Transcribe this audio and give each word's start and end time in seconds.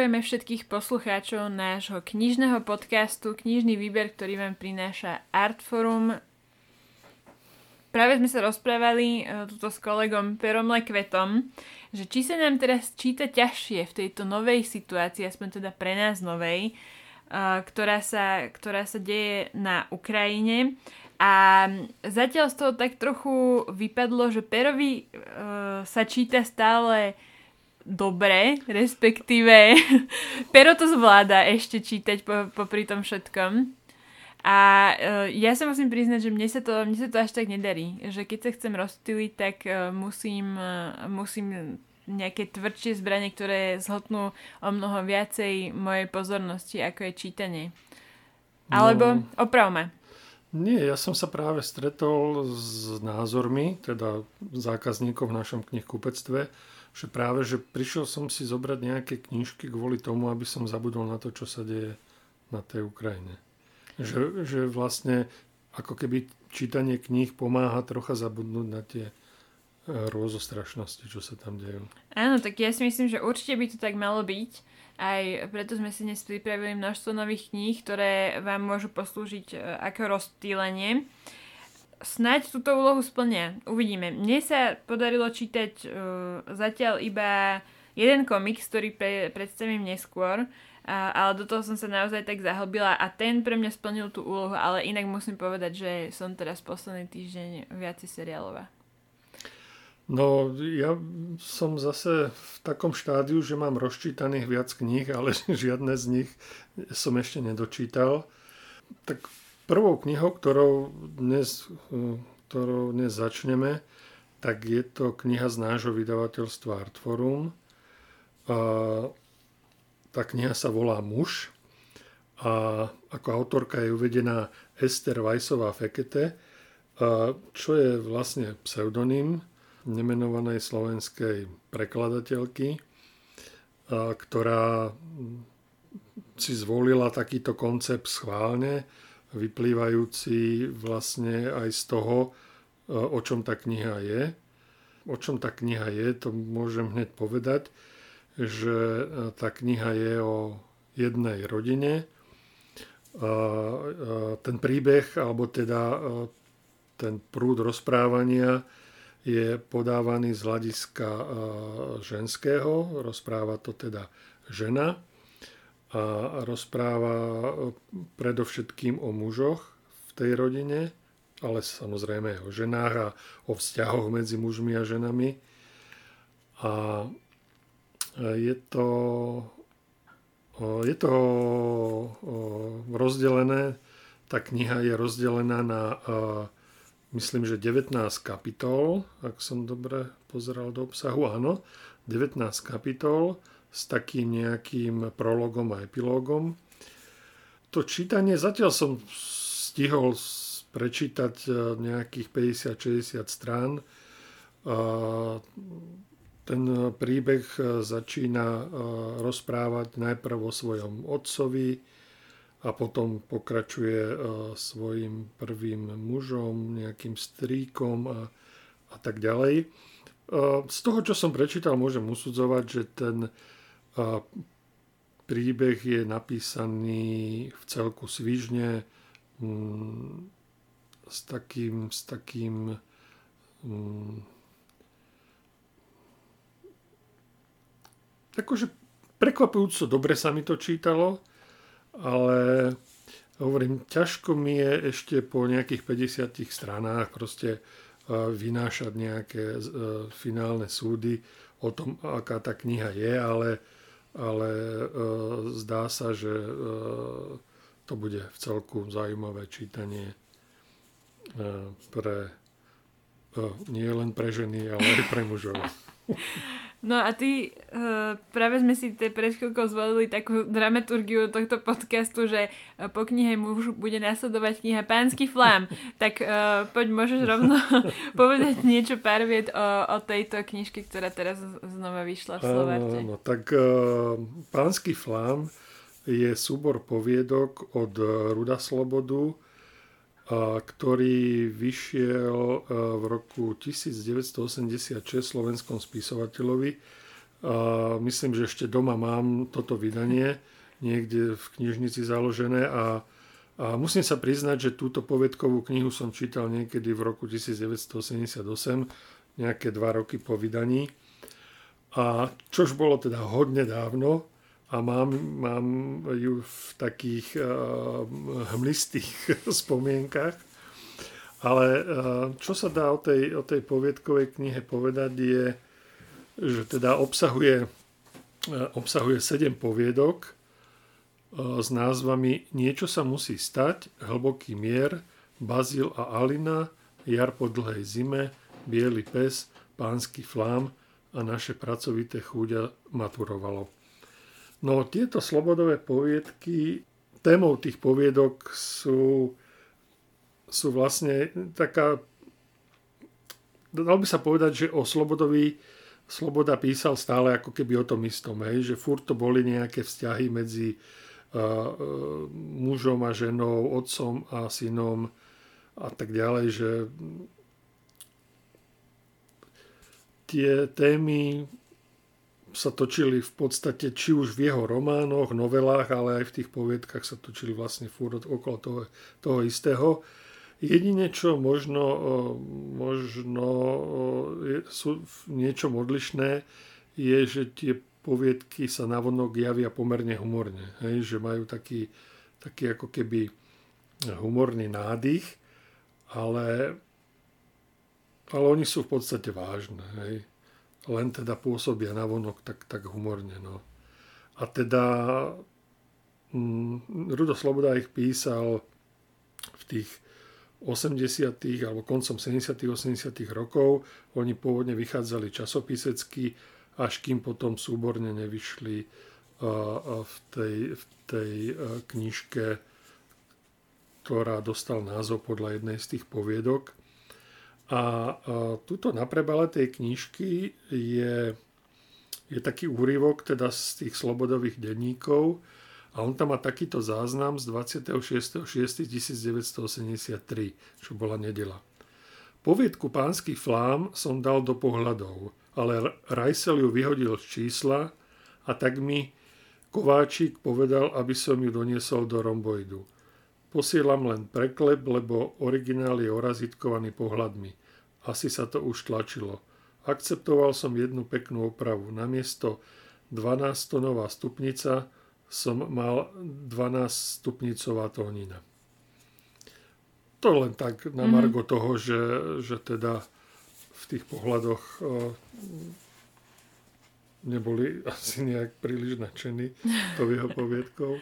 Pozdravujeme 0.00 0.24
všetkých 0.24 0.64
poslucháčov 0.72 1.52
nášho 1.52 2.00
knižného 2.00 2.64
podcastu, 2.64 3.36
knižný 3.36 3.76
výber, 3.76 4.08
ktorý 4.08 4.40
vám 4.40 4.56
prináša 4.56 5.20
Artforum. 5.28 6.16
Práve 7.92 8.16
sme 8.16 8.24
sa 8.24 8.40
rozprávali 8.40 9.28
uh, 9.28 9.44
tuto 9.44 9.68
s 9.68 9.76
kolegom 9.76 10.40
Perom 10.40 10.72
Lekvetom, 10.72 11.52
že 11.92 12.08
či 12.08 12.24
sa 12.24 12.40
nám 12.40 12.56
teraz 12.56 12.96
číta 12.96 13.28
ťažšie 13.28 13.92
v 13.92 13.96
tejto 14.00 14.24
novej 14.24 14.64
situácii, 14.64 15.28
aspoň 15.28 15.60
teda 15.60 15.68
pre 15.76 15.92
nás 15.92 16.24
novej, 16.24 16.72
uh, 17.28 17.60
ktorá, 17.60 18.00
sa, 18.00 18.48
ktorá 18.48 18.88
sa 18.88 18.96
deje 18.96 19.52
na 19.52 19.84
Ukrajine. 19.92 20.80
A 21.20 21.68
zatiaľ 22.00 22.48
z 22.48 22.56
toho 22.56 22.72
tak 22.72 22.96
trochu 22.96 23.68
vypadlo, 23.68 24.32
že 24.32 24.40
Perovi 24.40 25.12
uh, 25.12 25.84
sa 25.84 26.08
číta 26.08 26.40
stále 26.40 27.20
dobre, 27.84 28.60
respektíve 28.68 29.76
Pero 30.54 30.76
to 30.76 30.88
zvláda 30.88 31.44
ešte 31.48 31.80
čítať 31.80 32.22
po, 32.24 32.48
popri 32.52 32.84
tom 32.84 33.04
všetkom. 33.04 33.76
A 34.40 34.58
uh, 34.96 35.28
ja 35.28 35.52
sa 35.52 35.68
musím 35.68 35.92
priznať, 35.92 36.28
že 36.28 36.30
mne 36.32 36.48
sa, 36.48 36.64
to, 36.64 36.72
mne 36.88 36.96
sa 36.96 37.12
to 37.12 37.20
až 37.20 37.36
tak 37.36 37.44
nedarí. 37.44 38.00
Že 38.08 38.24
keď 38.24 38.38
sa 38.40 38.50
chcem 38.56 38.72
rozptýliť, 38.72 39.32
tak 39.36 39.56
uh, 39.68 39.92
musím, 39.92 40.56
uh, 40.56 41.04
musím 41.12 41.76
nejaké 42.08 42.48
tvrdšie 42.48 42.98
zbranie, 42.98 43.30
ktoré 43.30 43.76
zhotnú 43.78 44.32
o 44.64 44.68
mnoho 44.72 45.04
viacej 45.04 45.76
mojej 45.76 46.08
pozornosti, 46.08 46.80
ako 46.80 47.10
je 47.10 47.12
čítanie. 47.12 47.64
Alebo 48.72 49.20
no, 49.20 49.26
oprav 49.36 49.68
ma. 49.68 49.84
Nie, 50.50 50.82
ja 50.82 50.98
som 50.98 51.14
sa 51.14 51.30
práve 51.30 51.62
stretol 51.62 52.42
s 52.50 52.98
názormi, 52.98 53.78
teda 53.86 54.26
zákazníkov 54.50 55.30
v 55.30 55.36
našom 55.36 55.60
knihkupectve, 55.62 56.50
že 56.90 57.06
práve, 57.06 57.46
že 57.46 57.58
prišiel 57.58 58.04
som 58.04 58.26
si 58.26 58.42
zobrať 58.42 58.78
nejaké 58.82 59.14
knižky 59.30 59.70
kvôli 59.70 60.02
tomu, 60.02 60.28
aby 60.28 60.42
som 60.42 60.66
zabudol 60.66 61.06
na 61.06 61.22
to, 61.22 61.30
čo 61.30 61.46
sa 61.46 61.62
deje 61.62 61.94
na 62.50 62.60
tej 62.66 62.86
Ukrajine. 62.86 63.38
Že, 64.00 64.48
že 64.48 64.60
vlastne 64.66 65.30
ako 65.76 65.94
keby 65.94 66.26
čítanie 66.50 66.98
kníh 66.98 67.30
pomáha 67.30 67.78
trocha 67.86 68.18
zabudnúť 68.18 68.66
na 68.66 68.82
tie 68.82 69.06
e, 69.06 69.12
rôzostrašnosti, 69.86 71.06
čo 71.06 71.22
sa 71.22 71.38
tam 71.38 71.62
dejú. 71.62 71.86
Áno, 72.18 72.42
tak 72.42 72.58
ja 72.58 72.74
si 72.74 72.82
myslím, 72.82 73.06
že 73.06 73.22
určite 73.22 73.54
by 73.54 73.66
to 73.70 73.78
tak 73.78 73.94
malo 73.94 74.26
byť. 74.26 74.52
Aj 75.00 75.24
preto 75.48 75.78
sme 75.78 75.94
si 75.94 76.04
dnes 76.04 76.20
pripravili 76.26 76.76
množstvo 76.76 77.14
nových 77.14 77.54
kníh, 77.54 77.80
ktoré 77.80 78.42
vám 78.42 78.66
môžu 78.66 78.90
poslúžiť 78.90 79.54
e, 79.54 79.58
ako 79.78 80.18
rozptýlenie 80.18 81.06
snáď 82.00 82.48
túto 82.48 82.72
úlohu 82.74 83.04
splnia. 83.04 83.60
Uvidíme. 83.68 84.12
Mne 84.12 84.40
sa 84.40 84.76
podarilo 84.88 85.28
čítať 85.28 85.72
uh, 85.84 85.92
zatiaľ 86.56 87.00
iba 87.00 87.60
jeden 87.94 88.24
komiks, 88.24 88.66
ktorý 88.68 88.96
pre, 88.96 89.28
predstavím 89.30 89.84
neskôr, 89.84 90.44
uh, 90.44 91.10
ale 91.12 91.36
do 91.36 91.44
toho 91.44 91.60
som 91.60 91.76
sa 91.76 91.86
naozaj 91.86 92.24
tak 92.24 92.40
zahlbila 92.40 92.96
a 92.96 93.06
ten 93.12 93.44
pre 93.44 93.54
mňa 93.54 93.70
splnil 93.72 94.08
tú 94.08 94.24
úlohu, 94.24 94.56
ale 94.56 94.84
inak 94.88 95.04
musím 95.04 95.36
povedať, 95.36 95.72
že 95.76 95.92
som 96.10 96.32
teraz 96.32 96.64
posledný 96.64 97.06
týždeň 97.06 97.72
viacej 97.72 98.08
seriálová. 98.08 98.68
No, 100.10 100.50
ja 100.58 100.98
som 101.38 101.78
zase 101.78 102.34
v 102.34 102.54
takom 102.66 102.90
štádiu, 102.90 103.38
že 103.46 103.54
mám 103.54 103.78
rozčítaných 103.78 104.50
viac 104.50 104.68
kníh, 104.74 105.06
ale 105.06 105.38
žiadne 105.46 105.94
z 105.94 106.04
nich 106.10 106.30
som 106.90 107.14
ešte 107.14 107.38
nedočítal. 107.38 108.26
Tak 109.06 109.22
Prvou 109.70 110.02
knihou, 110.02 110.34
ktorou 110.34 110.90
dnes, 111.14 111.70
ktorou 112.50 112.90
dnes 112.90 113.14
začneme, 113.14 113.86
tak 114.42 114.66
je 114.66 114.82
to 114.82 115.14
kniha 115.14 115.46
z 115.46 115.62
nášho 115.62 115.94
vydavateľstva 115.94 116.90
Artforum. 116.90 117.54
A 118.50 118.58
tá 120.10 120.22
kniha 120.26 120.58
sa 120.58 120.74
volá 120.74 120.98
Muž 120.98 121.54
a 122.42 122.90
ako 123.14 123.28
autorka 123.30 123.78
je 123.78 123.94
uvedená 123.94 124.50
Ester 124.74 125.22
Vajsová 125.22 125.70
Fekete, 125.70 126.34
čo 127.54 127.70
je 127.78 127.94
vlastne 128.02 128.58
pseudonym 128.66 129.38
nemenovanej 129.86 130.58
slovenskej 130.58 131.46
prekladateľky, 131.70 132.74
ktorá 133.94 134.90
si 136.34 136.58
zvolila 136.58 137.14
takýto 137.14 137.54
koncept 137.54 138.10
schválne, 138.10 138.82
vyplývajúci 139.34 140.70
vlastne 140.74 141.50
aj 141.50 141.70
z 141.70 141.82
toho, 141.86 142.16
e, 142.26 142.28
o 142.94 143.18
čom 143.22 143.46
tá 143.46 143.54
kniha 143.54 143.96
je. 144.02 144.22
O 145.08 145.16
čom 145.16 145.40
tá 145.40 145.54
kniha 145.54 145.88
je, 145.90 146.06
to 146.18 146.28
môžem 146.34 146.90
hneď 146.92 147.14
povedať, 147.14 147.70
že 148.34 148.74
e, 148.74 149.04
tá 149.34 149.48
kniha 149.54 149.90
je 149.94 150.14
o 150.22 150.38
jednej 150.98 151.46
rodine. 151.46 152.04
Ten 154.40 154.56
príbeh, 154.62 155.06
alebo 155.18 155.50
teda 155.50 155.82
e, 155.82 155.98
ten 156.94 157.18
prúd 157.18 157.66
rozprávania 157.66 158.62
je 159.26 159.58
podávaný 159.58 160.32
z 160.32 160.40
hľadiska 160.46 161.08
ženského, 162.00 163.04
rozpráva 163.04 163.60
to 163.60 163.76
teda 163.76 164.08
žena 164.48 164.96
a 165.90 166.02
rozpráva 166.46 167.14
e, 167.18 167.50
predovšetkým 168.14 169.02
o 169.02 169.10
mužoch 169.10 169.74
v 170.06 170.10
tej 170.14 170.30
rodine, 170.38 170.94
ale 171.42 171.58
samozrejme 171.66 172.46
o 172.46 172.48
ženách 172.54 172.94
a 172.94 173.06
o 173.50 173.58
vzťahoch 173.58 174.06
medzi 174.06 174.38
mužmi 174.38 174.78
a 174.78 174.86
ženami. 174.86 175.34
A 176.62 176.72
e, 177.02 177.08
je 178.38 178.54
to, 178.70 178.88
je 180.86 180.94
to 180.94 181.14
rozdelené, 182.94 183.80
tá 184.30 184.38
kniha 184.38 184.86
je 184.86 184.94
rozdelená 184.94 185.66
na 185.66 185.82
e, 185.90 185.96
myslím, 187.18 187.42
že 187.42 187.58
19 187.58 187.98
kapitol, 188.22 189.02
ak 189.26 189.42
som 189.42 189.66
dobre 189.66 190.14
pozeral 190.30 190.70
do 190.70 190.86
obsahu, 190.86 191.26
áno, 191.26 191.66
19 192.06 192.38
kapitol 192.62 193.42
s 193.70 193.86
takým 193.86 194.42
nejakým 194.42 195.14
prologom 195.14 195.70
a 195.72 195.86
epilógom. 195.86 196.58
To 197.70 197.86
čítanie, 197.86 198.34
zatiaľ 198.34 198.70
som 198.74 198.98
stihol 199.06 200.18
prečítať 200.70 201.34
e, 201.46 201.50
nejakých 201.78 202.28
50-60 202.74 203.26
strán. 203.26 203.82
Ten 206.46 206.62
príbeh 206.94 207.44
e, 207.58 207.62
začína 207.82 208.46
e, 208.46 208.64
rozprávať 209.22 209.98
najprv 209.98 210.38
o 210.38 210.52
svojom 210.54 211.06
otcovi 211.06 211.78
a 212.60 212.76
potom 212.76 213.24
pokračuje 213.24 214.20
svojim 214.52 215.32
prvým 215.40 215.96
mužom, 215.96 216.76
nejakým 216.76 217.16
strýkom 217.16 217.98
a, 218.04 218.28
a 218.92 218.96
tak 219.00 219.16
ďalej. 219.16 219.64
Z 220.68 220.78
toho, 220.84 221.00
čo 221.00 221.16
som 221.16 221.32
prečítal, 221.32 221.80
môžem 221.80 222.04
usudzovať, 222.04 222.64
že 222.68 222.82
ten 222.92 223.16
príbeh 225.26 225.78
je 225.78 226.00
napísaný 226.02 227.50
v 227.54 227.62
celku 227.66 228.10
svižne 228.10 228.82
mm, 229.38 230.26
s 231.06 231.18
takým, 231.26 231.90
s 231.90 232.06
takým 232.06 232.74
mm, 233.62 234.16
akože 238.38 238.66
prekvapujúco 239.20 239.84
dobre 239.86 240.16
sa 240.16 240.32
mi 240.32 240.40
to 240.40 240.56
čítalo, 240.56 241.20
ale 242.00 242.70
hovorím, 243.38 243.84
ťažko 243.84 244.32
mi 244.32 244.58
je 244.58 244.94
ešte 244.94 245.20
po 245.20 245.44
nejakých 245.44 245.82
50 245.84 246.46
stranách 246.48 247.12
proste 247.12 247.60
vynášať 248.10 248.92
nejaké 248.96 249.44
e, 249.54 249.60
finálne 250.10 250.66
súdy 250.66 251.22
o 251.62 251.70
tom, 251.70 251.94
aká 252.02 252.42
tá 252.42 252.58
kniha 252.58 252.90
je, 252.90 253.12
ale 253.14 253.48
ale 254.14 254.50
e, 254.50 254.86
zdá 255.58 255.86
sa, 255.86 256.10
že 256.10 256.30
e, 256.30 256.52
to 257.86 257.94
bude 257.94 258.22
v 258.22 258.36
celku 258.38 258.90
zaujímavé 258.90 259.46
čítanie 259.46 260.10
e, 260.10 260.16
pre 261.90 262.34
nie 263.70 263.86
len 263.86 264.10
pre 264.10 264.34
ženy, 264.34 264.74
ale 264.74 264.82
aj 264.82 265.06
pre 265.06 265.22
mužov. 265.22 265.54
No 266.80 266.96
a 266.96 267.12
ty, 267.12 267.52
uh, 267.76 268.16
práve 268.32 268.64
sme 268.64 268.72
si 268.72 268.96
pred 268.96 269.36
chvíľkou 269.36 269.68
zvolili 269.68 270.08
takú 270.08 270.48
dramaturgiu 270.48 271.28
tohto 271.28 271.60
podcastu, 271.60 272.24
že 272.24 272.48
po 272.96 273.04
knihe 273.04 273.36
muž 273.36 273.76
bude 273.76 274.00
nasledovať 274.00 274.64
kniha 274.64 274.80
Pánsky 274.88 275.28
flám. 275.28 275.68
tak 276.02 276.24
uh, 276.24 276.64
poď, 276.72 276.88
môžeš 276.88 277.20
rovno 277.28 277.60
povedať 278.20 278.64
niečo 278.64 278.96
pár 278.96 279.28
viet 279.28 279.52
o, 279.52 279.66
o 279.92 279.96
tejto 280.00 280.40
knižke, 280.40 280.88
ktorá 280.88 281.12
teraz 281.12 281.36
znova 281.60 282.00
vyšla 282.08 282.40
v 282.40 282.44
Slovarte. 282.48 282.96
Áno, 283.04 283.20
tak 283.20 283.52
uh, 283.52 284.16
Pánsky 284.48 284.96
flám 284.96 285.52
je 286.08 286.32
súbor 286.32 286.80
poviedok 286.80 287.76
od 287.76 287.92
Ruda 288.32 288.56
Slobodu, 288.56 289.36
ktorý 290.62 291.50
vyšiel 291.50 292.38
v 292.70 293.04
roku 293.10 293.58
1986 293.58 295.02
slovenskom 295.26 295.82
spisovateľovi 295.82 296.78
myslím, 297.98 298.36
že 298.36 298.46
ešte 298.46 298.70
doma 298.70 298.94
mám 298.94 299.48
toto 299.50 299.74
vydanie 299.74 300.36
niekde 300.80 301.36
v 301.36 301.44
knižnici 301.56 302.04
založené 302.04 302.64
a, 302.68 303.04
a 303.60 303.66
musím 303.76 304.00
sa 304.00 304.16
priznať, 304.16 304.56
že 304.70 304.78
túto 304.80 305.04
poviedkovú 305.04 305.60
knihu 305.68 305.92
som 305.92 306.12
čítal 306.12 306.48
niekedy 306.48 306.92
v 306.92 307.00
roku 307.04 307.28
1988, 307.28 308.44
nejaké 309.40 309.68
dva 309.72 309.90
roky 310.00 310.16
po 310.16 310.36
vydaní. 310.40 310.88
A 311.96 312.32
čož 312.48 312.76
bolo 312.76 312.96
teda 312.96 313.20
hodne 313.20 313.68
dávno 313.68 314.24
a 314.70 314.76
mám, 314.78 315.10
mám 315.18 315.66
ju 316.14 316.46
v 316.46 316.66
takých 316.78 317.34
uh, 317.42 318.06
hmlistých 318.54 319.10
spomienkach. 319.62 320.38
Ale 321.42 321.66
uh, 321.80 321.84
čo 322.38 322.54
sa 322.54 322.70
dá 322.70 322.94
o 322.94 323.02
tej, 323.02 323.34
o 323.34 323.42
tej 323.42 323.66
poviedkovej 323.66 324.38
knihe 324.38 324.62
povedať 324.62 325.12
je, 325.18 325.46
že 326.38 326.62
teda 326.70 327.02
obsahuje, 327.02 327.66
uh, 327.66 328.68
obsahuje 328.78 329.18
7 329.18 329.58
poviedok, 329.58 330.38
s 331.38 331.70
názvami 331.70 332.50
Niečo 332.58 332.90
sa 332.90 333.06
musí 333.06 333.38
stať, 333.38 333.86
Hlboký 334.02 334.58
mier, 334.58 334.98
Bazil 335.38 335.94
a 335.94 336.18
Alina, 336.18 336.74
Jar 337.06 337.30
po 337.30 337.46
dlhej 337.46 337.86
zime, 337.86 338.34
Bielý 338.66 339.06
pes, 339.06 339.46
Pánsky 339.78 340.26
flám 340.26 340.74
a 341.14 341.22
naše 341.22 341.54
pracovité 341.54 342.18
chúďa 342.20 342.74
maturovalo. 342.90 343.79
No 344.60 344.84
tieto 344.84 345.24
slobodové 345.24 345.80
poviedky, 345.80 346.84
témou 347.24 347.56
tých 347.56 347.80
poviedok 347.80 348.52
sú, 348.52 349.32
sú 350.48 350.66
vlastne 350.72 351.32
taká, 351.56 351.96
dal 353.72 353.96
by 353.96 354.06
sa 354.08 354.20
povedať, 354.20 354.52
že 354.52 354.66
o 354.72 354.84
Slobodovi 354.84 355.56
Sloboda 356.10 356.58
písal 356.58 356.98
stále 356.98 357.38
ako 357.38 357.54
keby 357.54 357.80
o 357.80 357.84
tom 357.86 358.02
istom, 358.02 358.42
hej, 358.42 358.74
že 358.74 358.80
furt 358.80 359.06
to 359.06 359.14
boli 359.14 359.46
nejaké 359.46 359.86
vzťahy 359.86 360.26
medzi 360.26 360.74
mužom 362.34 363.06
a 363.06 363.14
ženou, 363.14 363.78
otcom 363.78 364.26
a 364.34 364.50
synom 364.50 365.06
a 365.78 365.88
tak 365.94 366.10
ďalej, 366.10 366.46
že 366.50 366.70
tie 370.26 370.66
témy 370.66 371.46
sa 372.52 372.70
točili 372.74 373.22
v 373.22 373.32
podstate 373.34 373.94
či 373.94 374.14
už 374.14 374.34
v 374.34 374.50
jeho 374.50 374.66
románoch, 374.66 375.34
novelách, 375.34 375.90
ale 375.90 376.22
aj 376.22 376.24
v 376.30 376.34
tých 376.40 376.48
poviedkach 376.50 377.04
sa 377.06 377.16
točili 377.16 377.54
vlastne 377.54 377.86
furt 377.86 378.26
okolo 378.26 378.56
toho, 378.58 378.80
toho 379.22 379.38
istého. 379.46 380.02
Jedine, 380.60 381.08
čo 381.08 381.40
možno, 381.40 381.96
možno 382.76 383.46
sú 384.68 385.00
v 385.00 385.16
niečom 385.32 385.72
odlišné, 385.72 386.44
je, 387.00 387.18
že 387.24 387.42
tie 387.56 387.72
poviedky 388.04 388.68
sa 388.68 388.84
navonok 388.84 389.36
javia 389.40 389.72
pomerne 389.72 390.16
humorne. 390.20 390.76
Hej? 390.84 391.16
Že 391.16 391.16
majú 391.20 391.42
taký, 391.48 391.88
taký 392.40 392.76
ako 392.76 392.92
keby 392.92 393.32
humorný 394.20 394.68
nádych, 394.68 395.24
ale, 396.12 396.76
ale 398.32 398.44
oni 398.44 398.64
sú 398.68 398.84
v 398.84 399.00
podstate 399.00 399.32
vážne. 399.32 399.84
Hej? 400.04 400.28
Len 400.90 401.14
teda 401.14 401.38
pôsobia 401.38 401.94
navonok 401.94 402.42
tak, 402.42 402.66
tak 402.66 402.90
humorne. 402.90 403.38
No. 403.38 403.62
A 404.42 404.50
teda 404.50 404.84
mm, 406.34 407.14
Rudo 407.14 407.38
Sloboda 407.38 407.78
ich 407.78 407.86
písal 407.88 408.58
v 409.40 409.62
tých 409.70 409.90
80. 410.60 411.32
alebo 411.64 411.86
koncom 411.86 412.18
70. 412.18 412.58
80. 412.58 413.14
rokov. 413.30 413.86
Oni 414.18 414.34
pôvodne 414.34 414.74
vychádzali 414.74 415.30
časopisecky 415.30 416.36
až 416.80 417.04
kým 417.04 417.20
potom 417.20 417.60
súborne 417.60 418.08
nevyšli 418.16 418.76
v 420.00 420.14
tej, 420.32 420.56
v 420.76 420.84
tej 421.04 421.32
knižke, 421.88 422.46
ktorá 424.04 424.40
dostal 424.40 424.80
názov 424.80 425.24
podľa 425.28 425.60
jednej 425.60 425.78
z 425.80 425.86
tých 425.96 426.04
poviedok. 426.08 426.72
A 427.70 428.18
tuto 428.66 428.90
na 428.90 429.06
prebale 429.06 429.46
tej 429.46 429.70
knižky 429.78 430.58
je, 430.74 431.38
je 432.26 432.40
taký 432.42 432.66
úryvok 432.66 433.22
teda 433.22 433.54
z 433.54 433.86
tých 433.86 433.94
slobodových 433.94 434.58
denníkov 434.58 435.38
a 435.94 436.02
on 436.02 436.18
tam 436.18 436.34
má 436.34 436.38
takýto 436.42 436.82
záznam 436.82 437.38
z 437.38 437.46
26.6.1983, 437.94 440.82
čo 440.82 440.98
bola 440.98 441.14
nedela. 441.14 441.62
Poviedku 442.42 442.90
pánsky 442.90 443.38
flám 443.38 443.94
som 443.94 444.18
dal 444.18 444.42
do 444.42 444.58
pohľadov 444.58 445.30
ale 445.60 445.92
Rajsel 446.10 446.62
ju 446.62 446.70
vyhodil 446.70 447.18
z 447.18 447.24
čísla 447.26 447.90
a 448.46 448.50
tak 448.54 448.78
mi 448.78 449.12
Kováčik 449.70 450.42
povedal, 450.42 450.90
aby 450.98 451.14
som 451.14 451.38
ju 451.38 451.54
doniesol 451.54 452.10
do 452.10 452.18
romboidu. 452.18 452.82
Posielam 453.54 454.10
len 454.10 454.26
preklep, 454.26 454.82
lebo 454.82 455.38
originál 455.38 456.02
je 456.02 456.10
orazitkovaný 456.10 456.90
pohľadmi. 456.90 457.54
Asi 458.10 458.26
sa 458.26 458.50
to 458.50 458.58
už 458.58 458.90
tlačilo. 458.90 459.38
Akceptoval 459.86 460.50
som 460.50 460.74
jednu 460.74 461.06
peknú 461.06 461.54
opravu. 461.54 461.94
Namiesto 461.94 462.58
12-tonová 463.14 464.10
stupnica 464.10 464.90
som 465.30 465.62
mal 465.70 466.10
12 466.50 467.22
stupnicová 467.22 467.86
tónina. 467.94 468.42
To 470.20 470.42
len 470.42 470.52
tak 470.58 470.90
na 470.90 471.06
mhm. 471.06 471.12
margo 471.14 471.40
mm-hmm. 471.46 471.54
toho, 471.54 471.70
že, 471.78 472.00
že 472.42 472.56
teda 472.58 473.00
v 473.80 473.82
tých 473.88 474.04
pohľadoch 474.04 474.84
neboli 477.24 477.80
asi 477.88 478.24
nejak 478.24 478.60
príliš 478.60 479.00
nadšení 479.00 479.56
to 479.96 480.08
jeho 480.08 480.28
poviedkou. 480.28 481.00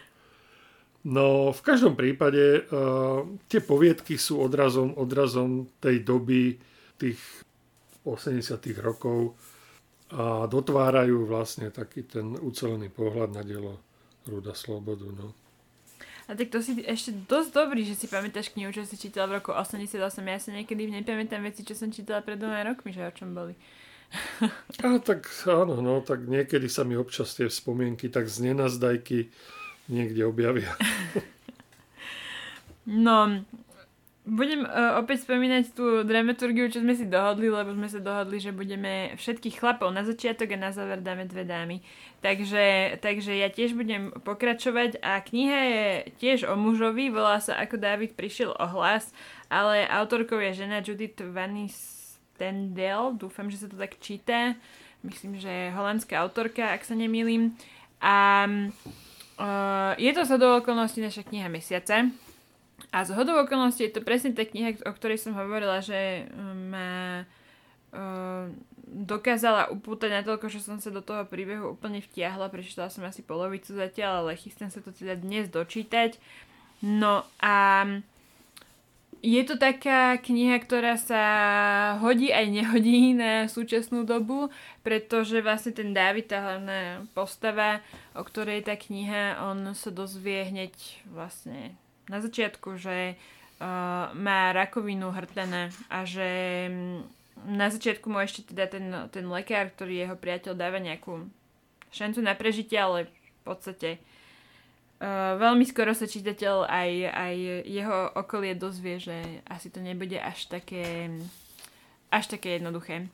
No 1.09 1.55
v 1.55 1.61
každom 1.63 1.95
prípade 1.95 2.67
uh, 2.69 3.23
tie 3.47 3.63
poviedky 3.63 4.19
sú 4.19 4.43
odrazom, 4.43 4.93
odrazom 4.99 5.71
tej 5.79 6.03
doby 6.03 6.59
tých 6.99 7.21
80 8.03 8.59
rokov 8.83 9.39
a 10.09 10.49
dotvárajú 10.49 11.29
vlastne 11.29 11.69
taký 11.69 12.09
ten 12.09 12.33
ucelený 12.41 12.89
pohľad 12.89 13.37
na 13.37 13.43
dielo 13.45 13.77
Ruda 14.25 14.57
Slobodu. 14.57 15.05
No. 15.13 15.37
A 16.29 16.37
tak 16.37 16.53
to 16.53 16.61
si 16.61 16.81
ešte 16.85 17.13
dosť 17.25 17.51
dobrý, 17.53 17.89
že 17.89 17.97
si 17.97 18.05
pamätáš 18.09 18.53
knihu, 18.53 18.69
čo 18.69 18.85
si 18.85 19.01
čítala 19.01 19.29
v 19.33 19.41
roku 19.41 19.53
88. 19.53 19.97
Ja 20.21 20.39
si 20.41 20.53
niekedy 20.53 20.89
nepamätám 20.89 21.41
veci, 21.45 21.65
čo 21.65 21.73
som 21.73 21.89
čítala 21.89 22.21
pred 22.21 22.37
dvoma 22.37 22.65
rokmi, 22.69 22.93
že 22.93 23.05
o 23.05 23.13
čom 23.13 23.33
boli. 23.33 23.57
A 24.85 25.01
tak 25.01 25.29
áno, 25.45 25.81
no, 25.85 26.01
tak 26.01 26.25
niekedy 26.25 26.69
sa 26.69 26.85
mi 26.85 26.97
občas 26.97 27.37
tie 27.37 27.49
spomienky 27.49 28.09
tak 28.09 28.29
z 28.29 28.53
nenazdajky 28.53 29.29
niekde 29.89 30.25
objavia. 30.25 30.73
no, 32.85 33.45
budem 34.29 34.69
uh, 34.69 35.01
opäť 35.01 35.25
spomínať 35.25 35.73
tú 35.73 36.05
dramaturgiu, 36.05 36.69
čo 36.69 36.85
sme 36.85 36.93
si 36.93 37.09
dohodli, 37.09 37.49
lebo 37.49 37.73
sme 37.73 37.89
sa 37.89 37.97
dohodli, 37.99 38.37
že 38.39 38.53
budeme 38.53 39.17
všetkých 39.17 39.57
chlapov 39.57 39.89
na 39.89 40.05
začiatok 40.05 40.53
a 40.53 40.59
na 40.61 40.71
záver 40.71 41.01
dáme 41.01 41.25
dve 41.25 41.49
dámy. 41.49 41.81
Takže, 42.21 42.99
takže 43.01 43.33
ja 43.33 43.49
tiež 43.49 43.73
budem 43.73 44.13
pokračovať 44.23 45.01
a 45.01 45.19
kniha 45.25 45.61
je 45.65 45.87
tiež 46.21 46.45
o 46.47 46.55
mužovi, 46.61 47.09
volá 47.09 47.41
sa 47.41 47.57
Ako 47.57 47.81
David 47.81 48.15
prišiel 48.15 48.53
o 48.53 48.67
hlas, 48.79 49.11
ale 49.49 49.89
autorkou 49.89 50.37
je 50.39 50.61
žena 50.61 50.85
Judith 50.85 51.19
Van 51.25 51.57
Stendel, 51.73 53.17
dúfam, 53.17 53.49
že 53.49 53.65
sa 53.65 53.67
to 53.67 53.81
tak 53.81 53.97
číta. 53.99 54.55
Myslím, 55.03 55.39
že 55.41 55.49
je 55.49 55.75
holandská 55.75 56.21
autorka, 56.21 56.75
ak 56.75 56.83
sa 56.85 56.99
nemýlim. 56.99 57.55
A 58.03 58.47
uh, 59.39 59.93
je 59.95 60.11
to 60.11 60.23
sa 60.27 60.37
do 60.37 60.59
okolností 60.59 61.01
naša 61.01 61.25
kniha 61.25 61.47
mesiace. 61.47 62.28
A 62.89 63.05
z 63.05 63.13
hodou 63.13 63.37
okolností 63.45 63.85
je 63.85 64.01
to 64.01 64.03
presne 64.05 64.33
tá 64.33 64.49
kniha, 64.49 64.81
o 64.89 64.93
ktorej 64.97 65.21
som 65.21 65.37
hovorila, 65.37 65.85
že 65.85 66.25
um, 66.33 66.73
ma 66.73 67.29
uh, 67.93 68.49
dokázala 68.89 69.69
upútať 69.69 70.11
na 70.11 70.23
toľko, 70.25 70.49
že 70.49 70.65
som 70.65 70.81
sa 70.81 70.89
do 70.89 71.05
toho 71.05 71.29
príbehu 71.29 71.77
úplne 71.77 72.01
vtiahla. 72.01 72.49
Prečítala 72.49 72.89
som 72.89 73.05
asi 73.05 73.21
polovicu 73.21 73.77
zatiaľ, 73.77 74.25
ale 74.25 74.41
chystám 74.41 74.73
sa 74.73 74.81
to 74.81 74.89
teda 74.89 75.21
dnes 75.21 75.53
dočítať. 75.53 76.17
No 76.81 77.29
a 77.45 77.85
je 79.19 79.43
to 79.43 79.59
taká 79.59 80.15
kniha, 80.23 80.63
ktorá 80.63 80.95
sa 80.95 81.23
hodí 81.99 82.31
aj 82.31 82.47
nehodí 82.55 83.19
na 83.19 83.51
súčasnú 83.51 84.07
dobu, 84.07 84.49
pretože 84.87 85.43
vlastne 85.43 85.75
ten 85.75 85.91
David, 85.91 86.31
tá 86.31 86.39
hlavná 86.39 87.03
postava, 87.19 87.83
o 88.15 88.23
ktorej 88.23 88.63
tá 88.63 88.79
kniha, 88.79 89.43
on 89.43 89.75
sa 89.75 89.91
dozvie 89.91 90.47
hneď 90.47 90.73
vlastne 91.11 91.75
na 92.09 92.19
začiatku, 92.19 92.81
že 92.81 93.15
uh, 93.15 94.11
má 94.17 94.53
rakovinu 94.57 95.13
hrtana 95.13 95.71
a 95.93 96.03
že 96.09 96.29
um, 96.69 97.05
na 97.47 97.71
začiatku 97.71 98.11
mu 98.11 98.19
ešte 98.19 98.51
teda 98.51 98.67
ten, 98.67 98.91
ten 99.13 99.25
lekár, 99.29 99.71
ktorý 99.71 100.09
jeho 100.09 100.17
priateľ 100.19 100.53
dáva 100.59 100.83
nejakú 100.83 101.29
šancu 101.95 102.21
na 102.25 102.35
prežitie, 102.35 102.81
ale 102.81 103.07
v 103.07 103.41
podstate 103.45 104.03
uh, 104.99 105.39
veľmi 105.39 105.65
skoro 105.69 105.95
sa 105.95 106.11
čitateľ 106.11 106.67
aj, 106.67 106.91
aj 107.13 107.35
jeho 107.69 107.99
okolie 108.17 108.59
dozvie, 108.59 108.99
že 108.99 109.45
asi 109.47 109.71
to 109.71 109.79
nebude 109.79 110.17
až 110.19 110.51
také 110.51 111.13
až 112.09 112.25
také 112.33 112.57
jednoduché. 112.57 113.05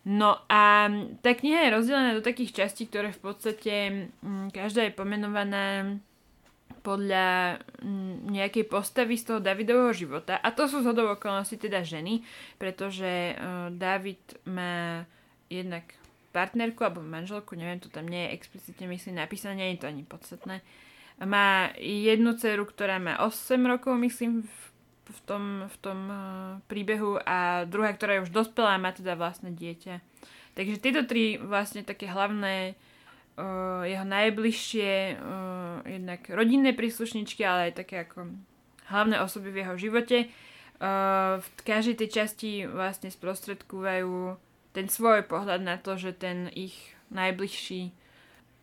No 0.00 0.40
a 0.48 0.88
tá 1.20 1.36
kniha 1.36 1.68
je 1.68 1.74
rozdelená 1.76 2.16
do 2.16 2.24
takých 2.24 2.64
častí, 2.64 2.88
ktoré 2.88 3.12
v 3.12 3.20
podstate 3.20 3.72
m, 4.24 4.48
každá 4.48 4.88
je 4.88 4.96
pomenovaná 4.96 6.00
podľa 6.80 7.60
nejakej 8.28 8.64
postavy 8.68 9.20
z 9.20 9.32
toho 9.32 9.40
Davidového 9.40 9.92
života. 9.92 10.40
A 10.40 10.48
to 10.52 10.64
sú 10.64 10.80
zhodov 10.80 11.20
okolností 11.20 11.60
teda 11.60 11.84
ženy, 11.84 12.24
pretože 12.56 13.36
uh, 13.36 13.68
David 13.72 14.20
má 14.48 15.04
jednak 15.52 15.84
partnerku 16.30 16.80
alebo 16.86 17.02
manželku, 17.02 17.58
neviem, 17.58 17.82
to 17.82 17.90
tam 17.90 18.06
nie 18.06 18.28
je 18.28 18.34
explicitne 18.38 18.86
myslím 18.86 19.18
napísané, 19.18 19.54
nie 19.58 19.68
je 19.76 19.82
to 19.82 19.90
ani 19.90 20.04
podstatné. 20.06 20.62
Má 21.20 21.76
jednu 21.76 22.32
dceru, 22.38 22.64
ktorá 22.64 22.96
má 22.96 23.20
8 23.20 23.60
rokov, 23.66 23.92
myslím, 24.00 24.48
v 25.10 25.20
tom, 25.26 25.44
v 25.66 25.76
tom 25.82 25.98
uh, 26.06 26.18
príbehu 26.70 27.18
a 27.26 27.66
druhá, 27.66 27.90
ktorá 27.92 28.18
je 28.18 28.30
už 28.30 28.32
dospelá 28.32 28.78
má 28.78 28.94
teda 28.94 29.18
vlastné 29.18 29.50
dieťa. 29.52 29.98
Takže 30.54 30.82
tieto 30.82 31.02
tri 31.06 31.38
vlastne 31.38 31.82
také 31.82 32.10
hlavné 32.10 32.78
jeho 33.86 34.06
najbližšie 34.06 34.90
uh, 35.16 35.82
jednak 35.86 36.20
rodinné 36.30 36.76
príslušničky, 36.76 37.40
ale 37.44 37.70
aj 37.70 37.84
také 37.84 38.04
ako 38.04 38.32
hlavné 38.90 39.22
osoby 39.22 39.54
v 39.54 39.60
jeho 39.64 39.74
živote 39.78 40.18
uh, 40.26 41.38
v 41.38 41.48
každej 41.62 41.96
tej 42.04 42.08
časti 42.10 42.50
vlastne 42.66 43.08
sprostredkúvajú 43.08 44.36
ten 44.70 44.86
svoj 44.86 45.26
pohľad 45.26 45.62
na 45.62 45.76
to, 45.78 45.98
že 45.98 46.14
ten 46.14 46.46
ich 46.54 46.76
najbližší 47.10 47.90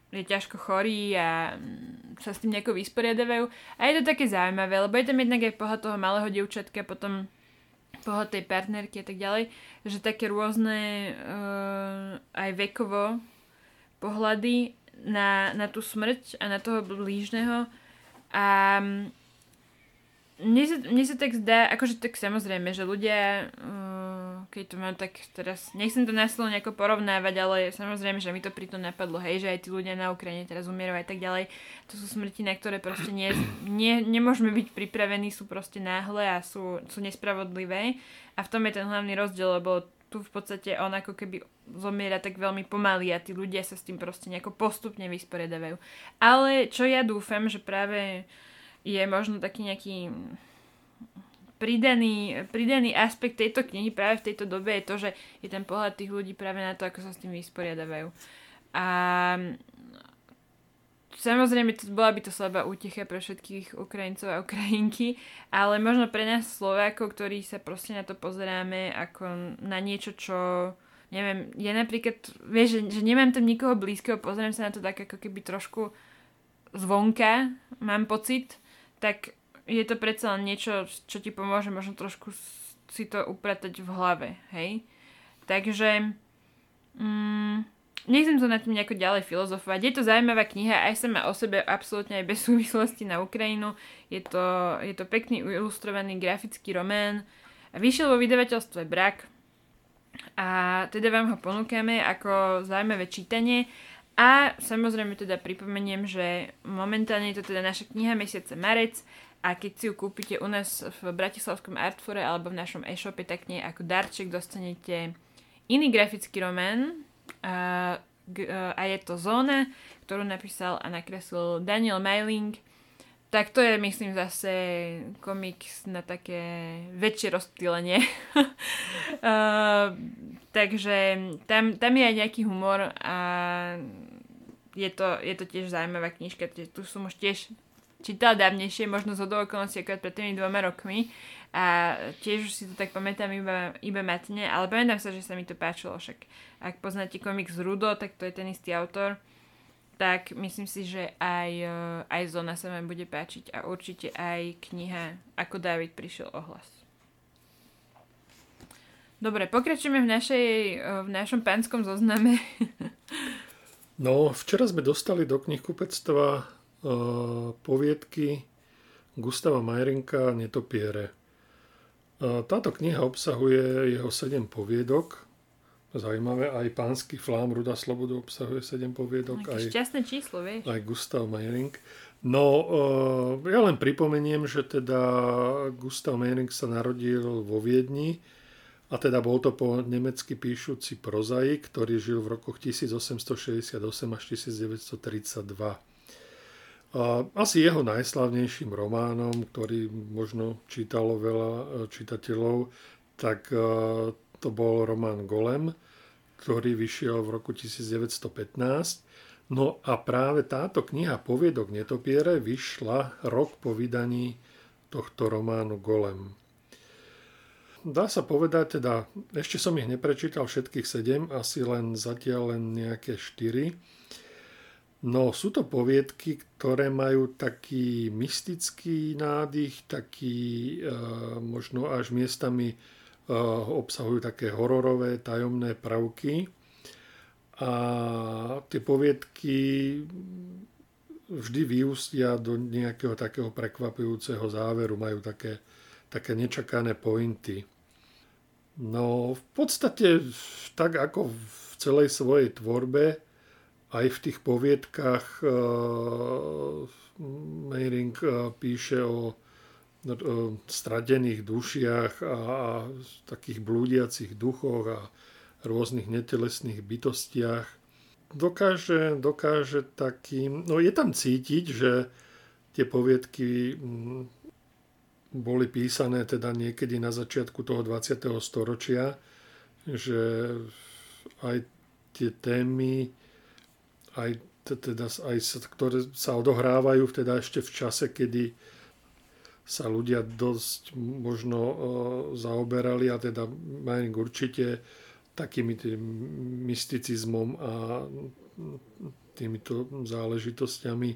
je 0.07 0.23
ťažko 0.23 0.55
chorý 0.55 1.19
a 1.19 1.59
mm, 1.59 2.23
sa 2.23 2.31
s 2.31 2.39
tým 2.39 2.55
nejako 2.55 2.79
vysporiadavajú. 2.79 3.51
A 3.75 3.81
je 3.91 3.93
to 3.99 4.03
také 4.07 4.23
zaujímavé, 4.31 4.79
lebo 4.79 4.95
je 4.95 5.07
tam 5.11 5.19
jednak 5.19 5.41
aj 5.43 5.59
pohľad 5.59 5.79
toho 5.83 5.97
malého 5.99 6.29
dievčatka, 6.31 6.87
potom 6.87 7.27
pohľad 8.07 8.31
tej 8.31 8.43
partnerky 8.47 9.03
a 9.03 9.05
tak 9.05 9.17
ďalej, 9.19 9.43
že 9.83 9.99
také 9.99 10.31
rôzne 10.31 11.11
uh, 11.11 12.23
aj 12.39 12.49
vekovo 12.55 13.19
pohľady 13.97 14.77
na, 15.05 15.53
na 15.53 15.67
tú 15.69 15.81
smrť 15.81 16.41
a 16.41 16.49
na 16.49 16.57
toho 16.57 16.81
blížneho 16.81 17.69
a 18.33 18.45
mm, 18.81 19.05
mne 20.37 20.63
sa, 20.69 20.75
mne 20.77 21.03
sa 21.05 21.15
tak 21.17 21.33
zdá, 21.33 21.65
akože 21.73 21.97
tak 21.97 22.13
samozrejme, 22.13 22.69
že 22.69 22.85
ľudia 22.85 23.49
uh, 23.57 24.17
keď 24.47 24.65
to 24.73 24.77
mám 24.79 24.95
tak 24.95 25.19
teraz, 25.35 25.69
nechcem 25.75 26.07
to 26.07 26.15
slovo 26.31 26.49
nejako 26.49 26.71
porovnávať, 26.71 27.35
ale 27.37 27.57
samozrejme, 27.75 28.23
že 28.23 28.31
mi 28.31 28.39
to 28.39 28.49
pri 28.49 28.71
tom 28.71 28.81
napadlo, 28.81 29.19
hej, 29.19 29.43
že 29.43 29.51
aj 29.51 29.67
tí 29.67 29.69
ľudia 29.69 29.99
na 29.99 30.09
Ukrajine 30.09 30.47
teraz 30.47 30.71
umierajú 30.71 31.03
a 31.03 31.07
tak 31.07 31.19
ďalej. 31.19 31.51
To 31.91 31.93
sú 31.99 32.05
smrti, 32.07 32.47
na 32.47 32.55
ktoré 32.55 32.79
proste 32.79 33.11
nie, 33.11 33.35
nie, 33.67 33.99
nemôžeme 34.01 34.49
byť 34.55 34.71
pripravení, 34.71 35.29
sú 35.29 35.45
proste 35.45 35.83
náhle 35.83 36.23
a 36.23 36.39
sú, 36.39 36.79
sú 36.87 36.99
nespravodlivé. 37.03 37.99
A 38.33 38.41
v 38.41 38.51
tom 38.51 38.63
je 38.65 38.79
ten 38.79 38.87
hlavný 38.87 39.13
rozdiel, 39.19 39.59
lebo 39.59 39.83
tu 40.07 40.23
v 40.23 40.29
podstate 40.31 40.79
on 40.79 40.95
ako 40.95 41.13
keby 41.13 41.43
zomiera 41.75 42.23
tak 42.23 42.39
veľmi 42.39 42.63
pomaly 42.63 43.11
a 43.11 43.19
tí 43.19 43.35
ľudia 43.35 43.59
sa 43.59 43.75
s 43.75 43.83
tým 43.83 43.99
proste 43.99 44.31
nejako 44.31 44.55
postupne 44.55 45.03
vysporiadavajú. 45.11 45.75
Ale 46.23 46.71
čo 46.71 46.87
ja 46.87 47.03
dúfam, 47.03 47.51
že 47.51 47.59
práve 47.59 48.23
je 48.87 49.03
možno 49.03 49.43
taký 49.43 49.67
nejaký 49.67 50.07
pridaný, 51.59 52.47
pridaný 52.53 52.95
aspekt 52.95 53.41
tejto 53.41 53.65
knihy 53.67 53.91
práve 53.91 54.23
v 54.23 54.31
tejto 54.31 54.45
dobe 54.47 54.79
je 54.79 54.87
to, 54.87 54.95
že 54.95 55.09
je 55.43 55.49
ten 55.51 55.67
pohľad 55.67 55.97
tých 55.97 56.13
ľudí 56.13 56.33
práve 56.37 56.63
na 56.63 56.77
to, 56.77 56.87
ako 56.87 57.03
sa 57.03 57.11
s 57.11 57.19
tým 57.19 57.35
vysporiadavajú. 57.35 58.13
A 58.77 58.87
samozrejme, 61.17 61.73
to, 61.73 61.89
bola 61.89 62.13
by 62.13 62.21
to 62.21 62.31
slabá 62.31 62.63
útecha 62.63 63.03
pre 63.03 63.17
všetkých 63.17 63.73
Ukrajincov 63.75 64.29
a 64.29 64.41
Ukrajinky, 64.45 65.17
ale 65.49 65.81
možno 65.81 66.07
pre 66.07 66.23
nás 66.23 66.45
Slovákov, 66.45 67.17
ktorí 67.17 67.41
sa 67.41 67.57
proste 67.57 67.97
na 67.97 68.05
to 68.05 68.13
pozeráme 68.13 68.93
ako 68.93 69.57
na 69.65 69.81
niečo, 69.81 70.13
čo 70.13 70.37
neviem, 71.09 71.55
ja 71.55 71.71
napríklad, 71.71 72.19
vieš, 72.43 72.79
že, 72.79 72.99
že 72.99 73.01
nemám 73.01 73.31
tam 73.31 73.47
nikoho 73.47 73.79
blízkeho, 73.79 74.19
pozerám 74.19 74.51
sa 74.51 74.67
na 74.67 74.71
to 74.75 74.83
tak 74.83 75.07
ako 75.07 75.15
keby 75.17 75.39
trošku 75.39 75.95
zvonka, 76.75 77.55
mám 77.79 78.05
pocit, 78.05 78.59
tak 78.99 79.33
je 79.67 79.83
to 79.87 79.95
predsa 79.95 80.35
len 80.35 80.47
niečo, 80.47 80.87
čo 81.07 81.17
ti 81.23 81.31
pomôže 81.31 81.71
možno 81.71 81.95
trošku 81.95 82.31
si 82.87 83.03
to 83.07 83.23
upratať 83.23 83.83
v 83.83 83.89
hlave, 83.91 84.29
hej? 84.51 84.83
Takže 85.47 86.11
mm, 86.99 87.76
nechcem 88.07 88.39
to 88.39 88.47
nad 88.47 88.63
tým 88.63 88.73
nejako 88.73 88.95
ďalej 88.95 89.23
filozofovať. 89.27 89.79
Je 89.83 89.93
to 89.93 90.01
zaujímavá 90.07 90.47
kniha, 90.47 90.87
aj 90.87 90.95
sama 90.97 91.27
o 91.27 91.35
sebe 91.35 91.59
absolútne 91.59 92.23
aj 92.23 92.25
bez 92.25 92.39
súvislosti 92.47 93.03
na 93.03 93.19
Ukrajinu. 93.19 93.75
Je 94.07 94.23
to, 94.23 94.79
je 94.81 94.95
to 94.95 95.03
pekný 95.05 95.43
ilustrovaný 95.43 96.17
grafický 96.17 96.73
román. 96.73 97.27
Vyšiel 97.75 98.09
vo 98.09 98.17
vydavateľstve 98.17 98.87
Brak 98.87 99.27
a 100.39 100.49
teda 100.89 101.13
vám 101.13 101.35
ho 101.35 101.37
ponúkame 101.37 102.01
ako 102.01 102.63
zaujímavé 102.65 103.05
čítanie. 103.11 103.69
A 104.17 104.57
samozrejme 104.57 105.13
teda 105.13 105.37
pripomeniem, 105.37 106.09
že 106.09 106.57
momentálne 106.65 107.29
je 107.29 107.37
to 107.37 107.53
teda 107.53 107.61
naša 107.61 107.85
kniha 107.93 108.17
mesiaca 108.17 108.57
marec 108.57 109.05
a 109.45 109.53
keď 109.53 109.71
si 109.77 109.83
ju 109.85 109.93
kúpite 109.93 110.41
u 110.41 110.47
nás 110.49 110.81
v 110.81 111.13
Bratislavskom 111.13 111.77
Artfore 111.77 112.25
alebo 112.25 112.49
v 112.49 112.57
našom 112.57 112.81
e-shope, 112.81 113.21
tak 113.21 113.45
nie 113.45 113.61
ako 113.61 113.85
darček 113.85 114.33
dostanete 114.33 115.13
iný 115.69 115.93
grafický 115.93 116.41
román 116.41 117.06
a, 117.43 117.97
a 118.75 118.81
je 118.87 118.97
to 119.03 119.15
Zóna, 119.15 119.67
ktorú 120.07 120.23
napísal 120.23 120.79
a 120.79 120.87
nakreslil 120.91 121.63
Daniel 121.63 121.99
Meiling. 121.99 122.55
Tak 123.27 123.51
to 123.51 123.59
je, 123.59 123.75
myslím, 123.75 124.15
zase 124.15 124.51
komiks 125.19 125.83
na 125.83 125.99
také 125.99 126.79
väčšie 126.95 127.27
rozptýlenie. 127.35 127.99
uh, 128.39 129.91
takže 130.55 130.97
tam, 131.43 131.75
tam 131.75 131.93
je 131.99 132.03
aj 132.07 132.15
nejaký 132.23 132.41
humor 132.47 132.95
a 132.95 133.17
je 134.77 134.89
to, 134.95 135.19
je 135.19 135.35
to 135.35 135.43
tiež 135.43 135.73
zaujímavá 135.73 136.13
knižka. 136.15 136.47
Tu 136.47 136.81
som 136.87 137.03
už 137.03 137.19
tiež 137.19 137.51
čítala 138.01 138.37
dávnejšie, 138.37 138.85
možno 138.85 139.17
z 139.17 139.25
okolností 139.25 139.81
ako 139.81 140.01
pred 140.01 140.13
tými 140.13 140.37
dvoma 140.37 140.61
rokmi 140.61 141.09
a 141.55 141.97
tiež 142.21 142.47
už 142.47 142.53
si 142.53 142.63
to 142.67 142.73
tak 142.75 142.91
pamätám 142.91 143.31
iba, 143.31 143.73
iba 143.79 144.01
matne, 144.03 144.45
ale 144.45 144.67
pamätám 144.67 144.99
sa, 144.99 145.09
že 145.09 145.23
sa 145.23 145.33
mi 145.33 145.47
to 145.47 145.55
páčilo, 145.55 145.95
však 145.95 146.27
ak 146.61 146.83
poznáte 146.83 147.17
komiks 147.17 147.57
Rudo, 147.57 147.95
tak 147.95 148.19
to 148.19 148.27
je 148.27 148.33
ten 148.35 148.51
istý 148.51 148.75
autor, 148.75 149.17
tak 149.97 150.35
myslím 150.37 150.69
si, 150.69 150.85
že 150.85 151.17
aj, 151.17 151.51
eh, 151.65 151.71
aj 152.05 152.23
Zona 152.29 152.53
sa 152.53 152.69
vám 152.69 152.85
bude 152.85 153.09
páčiť 153.09 153.49
a 153.55 153.65
určite 153.65 154.13
aj 154.13 154.61
kniha 154.69 155.17
Ako 155.33 155.57
David 155.57 155.97
prišiel 155.97 156.29
o 156.29 156.41
hlas. 156.53 156.69
Dobre, 159.17 159.49
pokračujeme 159.49 160.05
v, 160.05 160.09
našej, 160.13 160.47
eh, 160.77 161.01
v 161.01 161.09
našom 161.09 161.41
pánskom 161.41 161.81
zozname. 161.81 162.37
no, 164.05 164.29
včera 164.37 164.69
sme 164.69 164.85
dostali 164.85 165.25
do 165.25 165.41
knihkupectva 165.41 166.56
poviedky 167.63 168.43
Gustava 169.17 169.65
Majerinka 169.65 170.33
Netopiere. 170.33 171.09
Táto 172.21 172.73
kniha 172.73 173.05
obsahuje 173.05 173.93
jeho 173.93 174.09
7 174.09 174.49
poviedok. 174.49 175.25
Zaujímavé, 175.97 176.51
aj 176.51 176.77
pánsky 176.77 177.17
flám 177.17 177.55
Ruda 177.57 177.73
Slobodu 177.73 178.19
obsahuje 178.21 178.61
7 178.61 178.93
poviedok. 178.93 179.49
Aj, 179.49 179.61
šťastné 179.61 180.05
číslo, 180.05 180.45
vieš. 180.45 180.67
Aj 180.69 180.77
Gustav 180.83 181.25
Majering. 181.25 181.73
No, 182.25 182.65
ja 183.45 183.61
len 183.61 183.77
pripomeniem, 183.77 184.45
že 184.49 184.65
teda 184.65 185.01
Gustav 185.77 186.17
Majering 186.17 186.49
sa 186.49 186.65
narodil 186.69 187.21
vo 187.21 187.57
Viedni 187.61 188.21
a 188.89 188.97
teda 188.97 189.21
bol 189.21 189.37
to 189.37 189.53
po 189.53 189.77
nemecky 189.81 190.33
píšuci 190.33 190.97
prozaik, 191.01 191.69
ktorý 191.69 192.01
žil 192.01 192.21
v 192.25 192.37
rokoch 192.37 192.57
1868 192.61 193.77
až 194.13 194.23
1932. 194.33 195.77
Asi 197.37 197.61
jeho 197.61 197.85
najslavnejším 197.85 198.73
románom, 198.73 199.45
ktorý 199.53 199.85
možno 199.91 200.65
čítalo 200.65 201.21
veľa 201.21 201.51
e, 201.53 201.65
čitateľov, 201.93 202.73
tak 203.13 203.53
e, 203.53 203.57
to 204.41 204.49
bol 204.49 204.81
román 204.81 205.29
Golem, 205.29 205.69
ktorý 206.41 206.73
vyšiel 206.73 207.21
v 207.21 207.37
roku 207.37 207.53
1915. 207.53 209.53
No 209.53 209.77
a 209.85 209.93
práve 210.01 210.49
táto 210.49 210.81
kniha 210.81 211.21
Poviedok 211.21 211.69
netopiere 211.69 212.41
vyšla 212.41 213.29
rok 213.29 213.61
po 213.61 213.77
vydaní 213.77 214.33
tohto 214.89 215.29
románu 215.29 215.77
Golem. 215.77 216.33
Dá 217.87 218.11
sa 218.11 218.25
povedať, 218.25 218.81
teda 218.81 219.07
ešte 219.31 219.55
som 219.55 219.77
ich 219.79 219.87
neprečítal 219.87 220.49
všetkých 220.49 220.83
sedem, 220.83 221.31
asi 221.31 221.63
len 221.63 221.95
zatiaľ 221.95 222.57
len 222.57 222.75
nejaké 222.75 223.15
štyri. 223.15 223.79
No 225.07 225.31
sú 225.31 225.55
to 225.55 225.63
poviedky, 225.63 226.35
ktoré 226.59 226.91
majú 226.91 227.31
taký 227.39 228.11
mystický 228.11 229.15
nádych, 229.15 229.87
taký 229.87 230.35
e, 230.83 230.91
možno 231.39 231.87
až 231.87 232.11
miestami 232.11 232.75
e, 232.75 232.77
obsahujú 233.71 234.19
také 234.19 234.51
hororové, 234.51 235.23
tajomné 235.23 235.79
prvky. 235.79 236.51
A 237.63 237.71
tie 238.67 238.83
poviedky 238.83 239.57
vždy 241.31 241.61
vyústia 241.63 242.35
do 242.35 242.59
nejakého 242.59 243.15
takého 243.15 243.47
prekvapujúceho 243.55 244.43
záveru, 244.51 244.99
majú 244.99 245.23
také, 245.23 245.63
také 246.11 246.35
nečakané 246.35 246.99
pointy. 246.99 247.63
No 248.83 249.33
v 249.39 249.43
podstate 249.55 250.19
tak 250.75 250.99
ako 250.99 251.31
v 251.31 251.71
celej 251.79 252.11
svojej 252.11 252.51
tvorbe, 252.55 253.26
aj 253.95 254.05
v 254.07 254.17
tých 254.19 254.37
poviedkach 254.43 255.43
uh, 255.43 256.83
Meiring 257.71 258.15
uh, 258.23 258.51
píše 258.51 258.99
o 259.03 259.35
stradených 260.67 261.43
dušiach 261.43 262.23
a, 262.23 262.35
a 262.35 262.69
takých 263.27 263.59
blúdiacich 263.59 264.39
duchoch 264.39 264.85
a 264.87 265.01
rôznych 265.67 266.07
netelesných 266.07 266.79
bytostiach. 266.79 267.67
Dokáže, 268.31 269.19
dokáže 269.19 269.83
takým... 269.83 270.63
No 270.67 270.79
je 270.79 270.91
tam 270.95 271.11
cítiť, 271.11 271.65
že 271.67 271.91
tie 272.71 272.85
poviedky 272.87 273.75
mm, 273.75 274.21
boli 275.33 275.67
písané 275.67 276.23
teda 276.23 276.55
niekedy 276.55 276.99
na 276.99 277.11
začiatku 277.11 277.63
toho 277.63 277.83
20. 277.83 278.19
storočia, 278.39 279.19
že 279.87 280.53
aj 281.43 281.57
tie 282.15 282.29
témy, 282.31 283.11
aj, 284.17 284.31
teda, 284.65 285.07
aj, 285.07 285.37
ktoré 285.77 286.09
sa 286.11 286.35
odohrávajú 286.35 287.05
teda 287.13 287.39
ešte 287.39 287.61
v 287.61 287.69
čase, 287.71 288.09
kedy 288.11 288.51
sa 289.67 289.91
ľudia 289.91 290.23
dosť 290.23 290.95
možno 290.97 291.59
uh, 291.59 291.75
zaoberali 292.39 293.11
a 293.11 293.19
teda 293.19 293.43
Meiring 293.83 294.15
určite 294.15 294.81
takými 295.37 295.77
tým 295.77 296.01
mysticizmom 296.65 297.47
a 297.61 298.01
týmito 299.37 299.85
záležitosťami, 300.01 301.09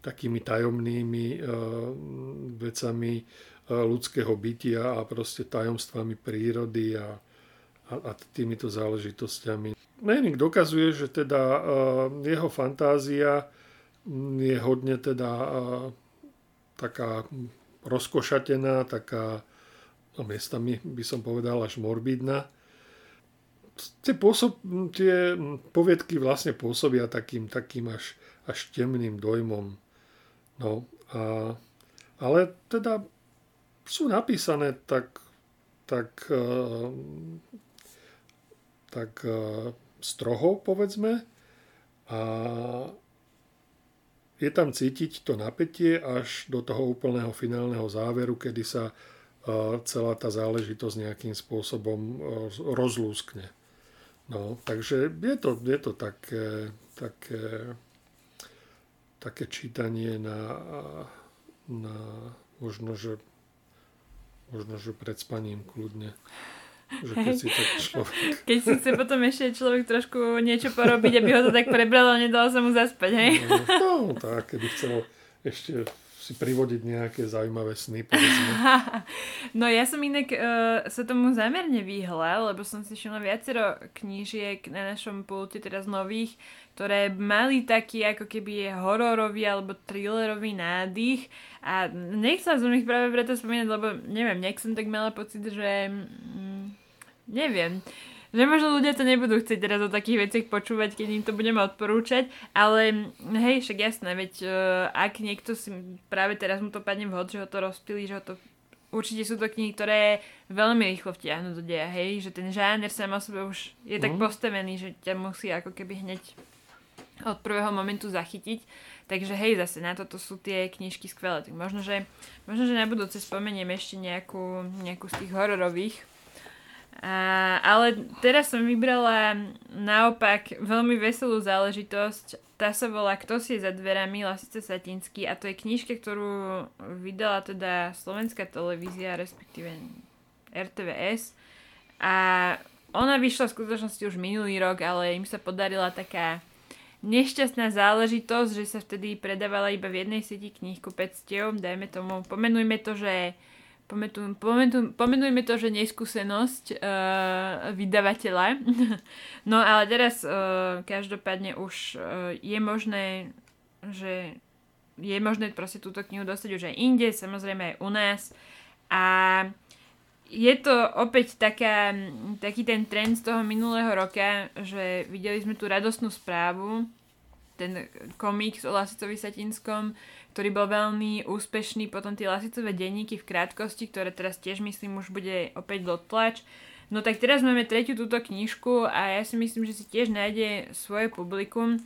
takými 0.00 0.40
tajomnými 0.40 1.26
uh, 1.36 1.38
vecami 2.56 3.20
uh, 3.20 3.84
ľudského 3.84 4.32
bytia 4.32 4.96
a 4.96 5.04
proste 5.04 5.44
tajomstvami 5.44 6.16
prírody 6.16 6.96
a, 6.96 7.20
a, 7.90 7.94
a 8.00 8.10
týmito 8.32 8.70
záležitosťami. 8.70 9.75
Meiring 10.04 10.36
dokazuje, 10.36 10.92
že 10.92 11.08
teda 11.08 11.40
uh, 11.40 11.62
jeho 12.20 12.52
fantázia 12.52 13.48
je 14.36 14.56
hodne 14.60 15.00
teda 15.00 15.30
uh, 15.32 15.88
taká 16.76 17.24
rozkošatená, 17.86 18.84
taká 18.84 19.40
no 20.18 20.22
miestami 20.24 20.80
by 20.84 21.04
som 21.04 21.20
povedal 21.24 21.62
až 21.64 21.80
morbidná. 21.80 22.48
Tie, 24.00 24.16
pôsob, 24.16 24.60
tie 24.96 25.36
poviedky 25.72 26.16
vlastne 26.16 26.56
pôsobia 26.56 27.04
takým, 27.12 27.44
takým 27.48 27.92
až, 27.92 28.16
až 28.48 28.72
temným 28.72 29.20
dojmom. 29.20 29.76
No, 30.56 30.88
a, 31.12 31.52
ale 32.16 32.56
teda 32.72 33.04
sú 33.84 34.08
napísané 34.08 34.72
tak, 34.88 35.20
tak, 35.84 36.26
eh, 36.32 36.88
tak 38.90 39.12
eh, 40.06 40.10
stroho, 40.14 40.62
povedzme, 40.62 41.26
a 42.06 42.20
je 44.36 44.50
tam 44.52 44.70
cítiť 44.70 45.24
to 45.24 45.34
napätie 45.34 45.96
až 45.96 46.46
do 46.52 46.60
toho 46.60 46.92
úplného 46.92 47.32
finálneho 47.32 47.88
záveru, 47.88 48.36
kedy 48.36 48.62
sa 48.62 48.92
e, 48.92 48.94
celá 49.88 50.12
tá 50.14 50.28
záležitosť 50.28 50.96
nejakým 51.02 51.34
spôsobom 51.34 51.98
e, 51.98 52.16
rozlúskne. 52.76 53.48
No, 54.28 54.60
takže 54.68 55.08
je 55.08 55.36
to, 55.40 55.56
je 55.56 55.78
to 55.80 55.92
také, 55.94 56.70
také, 56.98 57.74
také 59.22 59.44
čítanie 59.46 60.18
na, 60.18 60.38
na 61.70 61.96
možno, 62.58 62.98
že, 62.98 63.22
možno, 64.50 64.76
že 64.82 64.90
pred 64.90 65.16
spaním 65.16 65.62
kľudne. 65.62 66.10
Že 66.86 67.14
keď 67.18 67.34
si 67.34 67.46
tak 67.50 67.68
človek... 67.82 68.14
Keď 68.46 68.58
si 68.62 68.70
chce 68.78 68.90
potom 68.94 69.18
ešte 69.26 69.44
človek 69.58 69.82
trošku 69.90 70.18
niečo 70.38 70.70
porobiť, 70.70 71.12
aby 71.18 71.30
ho 71.34 71.40
to 71.46 71.52
tak 71.52 71.66
prebralo, 71.66 72.14
nedalo 72.14 72.46
sa 72.48 72.62
mu 72.62 72.70
zaspať, 72.70 73.12
hej? 73.12 73.32
No, 73.46 73.58
no 73.58 74.14
tak, 74.14 74.54
keby 74.54 74.66
chcel 74.70 75.02
ešte 75.42 75.86
si 76.26 76.34
privodiť 76.34 76.82
nejaké 76.82 77.22
zaujímavé 77.30 77.78
sny, 77.78 78.02
povedzme. 78.02 78.50
No 79.62 79.70
ja 79.70 79.86
som 79.86 80.02
inak 80.02 80.26
uh, 80.34 80.82
sa 80.90 81.06
tomu 81.06 81.30
zámerne 81.38 81.86
vyhla, 81.86 82.50
lebo 82.50 82.66
som 82.66 82.82
si 82.82 82.98
všimla 82.98 83.22
viacero 83.22 83.78
knížiek 83.94 84.66
na 84.74 84.90
našom 84.90 85.22
pulte, 85.22 85.62
teraz 85.62 85.86
nových, 85.86 86.34
ktoré 86.74 87.14
mali 87.14 87.62
taký 87.62 88.02
ako 88.02 88.26
keby 88.26 88.74
hororový 88.74 89.46
alebo 89.46 89.78
thrillerový 89.86 90.58
nádych 90.58 91.30
a 91.62 91.86
nechcela 91.94 92.58
som 92.58 92.74
ich 92.74 92.82
práve 92.82 93.14
preto 93.14 93.38
spomínať, 93.38 93.66
lebo 93.70 93.94
neviem, 94.10 94.42
nejak 94.42 94.58
som 94.58 94.74
tak 94.74 94.90
mala 94.90 95.14
pocit, 95.14 95.46
že 95.46 95.94
mm, 95.94 96.65
neviem, 97.28 97.82
že 98.34 98.42
možno 98.44 98.74
ľudia 98.76 98.92
to 98.92 99.06
nebudú 99.06 99.38
chcieť 99.38 99.58
teraz 99.62 99.80
o 99.80 99.92
takých 99.92 100.28
veciach 100.28 100.46
počúvať, 100.50 100.98
keď 100.98 101.08
im 101.08 101.24
to 101.24 101.32
budeme 101.32 101.62
odporúčať, 101.62 102.28
ale 102.52 103.12
hej, 103.38 103.62
však 103.62 103.78
jasné, 103.78 104.12
veď 104.18 104.32
uh, 104.44 104.50
ak 104.92 105.22
niekto 105.22 105.54
si 105.54 105.72
práve 106.10 106.34
teraz 106.34 106.58
mu 106.58 106.68
to 106.68 106.82
padne 106.82 107.08
vhod, 107.08 107.32
že 107.32 107.40
ho 107.40 107.48
to 107.48 107.62
rozpili, 107.62 108.04
že 108.04 108.18
ho 108.18 108.22
to 108.22 108.34
určite 108.94 109.28
sú 109.28 109.36
to 109.36 109.46
knihy, 109.46 109.72
ktoré 109.76 110.24
veľmi 110.48 110.84
rýchlo 110.94 111.12
vtiahnu 111.14 111.56
do 111.56 111.62
deja, 111.62 111.88
hej, 111.90 112.24
že 112.24 112.30
ten 112.34 112.48
žáner 112.50 112.90
sám 112.90 113.16
o 113.16 113.20
sebe 113.20 113.44
už 113.46 113.72
je 113.84 113.96
mm. 113.98 114.02
tak 114.02 114.12
mhm. 114.14 114.20
postavený, 114.20 114.74
že 114.78 114.88
ťa 115.02 115.14
musí 115.16 115.48
ako 115.52 115.72
keby 115.76 116.02
hneď 116.06 116.22
od 117.24 117.40
prvého 117.40 117.72
momentu 117.72 118.12
zachytiť. 118.12 118.60
Takže 119.06 119.38
hej, 119.38 119.54
zase 119.54 119.78
na 119.78 119.94
toto 119.94 120.18
sú 120.18 120.34
tie 120.36 120.66
knižky 120.66 121.06
skvelé. 121.06 121.40
Tak 121.46 121.54
možno, 121.54 121.78
že, 121.78 122.04
možno, 122.44 122.66
že 122.66 122.74
na 122.74 122.90
budúce 122.90 123.22
spomeniem 123.22 123.70
ešte 123.70 123.94
nejakú, 123.96 124.66
nejakú 124.82 125.06
z 125.06 125.24
tých 125.24 125.30
hororových, 125.30 125.96
a, 127.02 127.60
ale 127.60 128.08
teraz 128.24 128.48
som 128.48 128.64
vybrala 128.64 129.36
naopak 129.68 130.56
veľmi 130.56 130.96
veselú 130.96 131.36
záležitosť. 131.44 132.40
Tá 132.56 132.72
sa 132.72 132.88
volá 132.88 133.20
Kto 133.20 133.36
si 133.36 133.56
je 133.56 133.68
za 133.68 133.72
dverami, 133.72 134.24
Lasica 134.24 134.64
Satinský 134.64 135.28
a 135.28 135.36
to 135.36 135.52
je 135.52 135.60
knižka, 135.60 136.00
ktorú 136.00 136.64
vydala 137.04 137.44
teda 137.44 137.92
slovenská 138.00 138.48
televízia, 138.48 139.20
respektíve 139.20 139.76
RTVS. 140.56 141.36
A 142.00 142.14
ona 142.96 143.20
vyšla 143.20 143.52
v 143.52 143.54
skutočnosti 143.60 144.02
už 144.08 144.16
minulý 144.16 144.56
rok, 144.56 144.80
ale 144.80 145.20
im 145.20 145.28
sa 145.28 145.36
podarila 145.36 145.92
taká 145.92 146.40
nešťastná 147.04 147.68
záležitosť, 147.76 148.50
že 148.56 148.64
sa 148.64 148.80
vtedy 148.80 149.20
predávala 149.20 149.68
iba 149.68 149.92
v 149.92 150.08
jednej 150.08 150.24
sieti 150.24 150.48
knihkupectiev, 150.48 151.60
dajme 151.60 151.92
tomu, 151.92 152.24
pomenujme 152.24 152.80
to, 152.80 152.96
že 152.96 153.36
Pomenuj, 153.86 154.34
pomenuj, 154.42 154.98
pomenujme 154.98 155.46
to, 155.46 155.62
že 155.62 155.70
neskúsenosť 155.70 156.64
uh, 156.74 157.70
vydavateľa. 157.70 158.58
no 159.50 159.62
ale 159.62 159.86
teraz 159.86 160.26
uh, 160.26 160.82
každopádne 160.82 161.54
už 161.54 161.94
uh, 161.94 162.34
je 162.42 162.58
možné, 162.58 163.30
že 163.94 164.34
je 164.98 165.16
možné 165.22 165.54
proste 165.54 165.78
túto 165.78 166.02
knihu 166.02 166.26
dostať 166.26 166.50
už 166.58 166.62
aj 166.72 166.74
inde, 166.74 167.08
samozrejme 167.14 167.62
aj 167.62 167.74
u 167.78 167.88
nás. 167.94 168.20
A 168.90 169.04
je 170.26 170.54
to 170.58 170.74
opäť 170.98 171.38
taká, 171.38 171.94
taký 172.42 172.66
ten 172.66 172.82
trend 172.90 173.22
z 173.22 173.30
toho 173.30 173.46
minulého 173.46 173.94
roka, 173.94 174.50
že 174.58 175.06
videli 175.06 175.38
sme 175.38 175.54
tú 175.54 175.70
radostnú 175.70 176.10
správu, 176.10 176.90
ten 177.54 177.86
komiks 178.18 178.66
o 178.66 178.74
Lasicovi 178.74 179.14
Satinskom, 179.14 179.94
ktorý 180.36 180.52
bol 180.52 180.68
veľmi 180.68 181.24
úspešný, 181.24 181.88
potom 181.88 182.12
tie 182.12 182.28
lasicové 182.28 182.76
denníky 182.76 183.16
v 183.16 183.24
krátkosti, 183.24 183.88
ktoré 183.88 184.12
teraz 184.12 184.36
tiež 184.36 184.60
myslím 184.60 185.00
už 185.00 185.08
bude 185.08 185.48
opäť 185.56 185.88
dotlač. 185.88 186.44
No 186.92 187.00
tak 187.00 187.16
teraz 187.16 187.40
máme 187.40 187.64
tretiu 187.64 187.96
túto 187.96 188.20
knižku 188.20 188.84
a 188.84 189.16
ja 189.16 189.24
si 189.24 189.40
myslím, 189.40 189.64
že 189.64 189.80
si 189.80 189.88
tiež 189.88 190.12
nájde 190.12 190.76
svoje 190.76 191.08
publikum. 191.08 191.80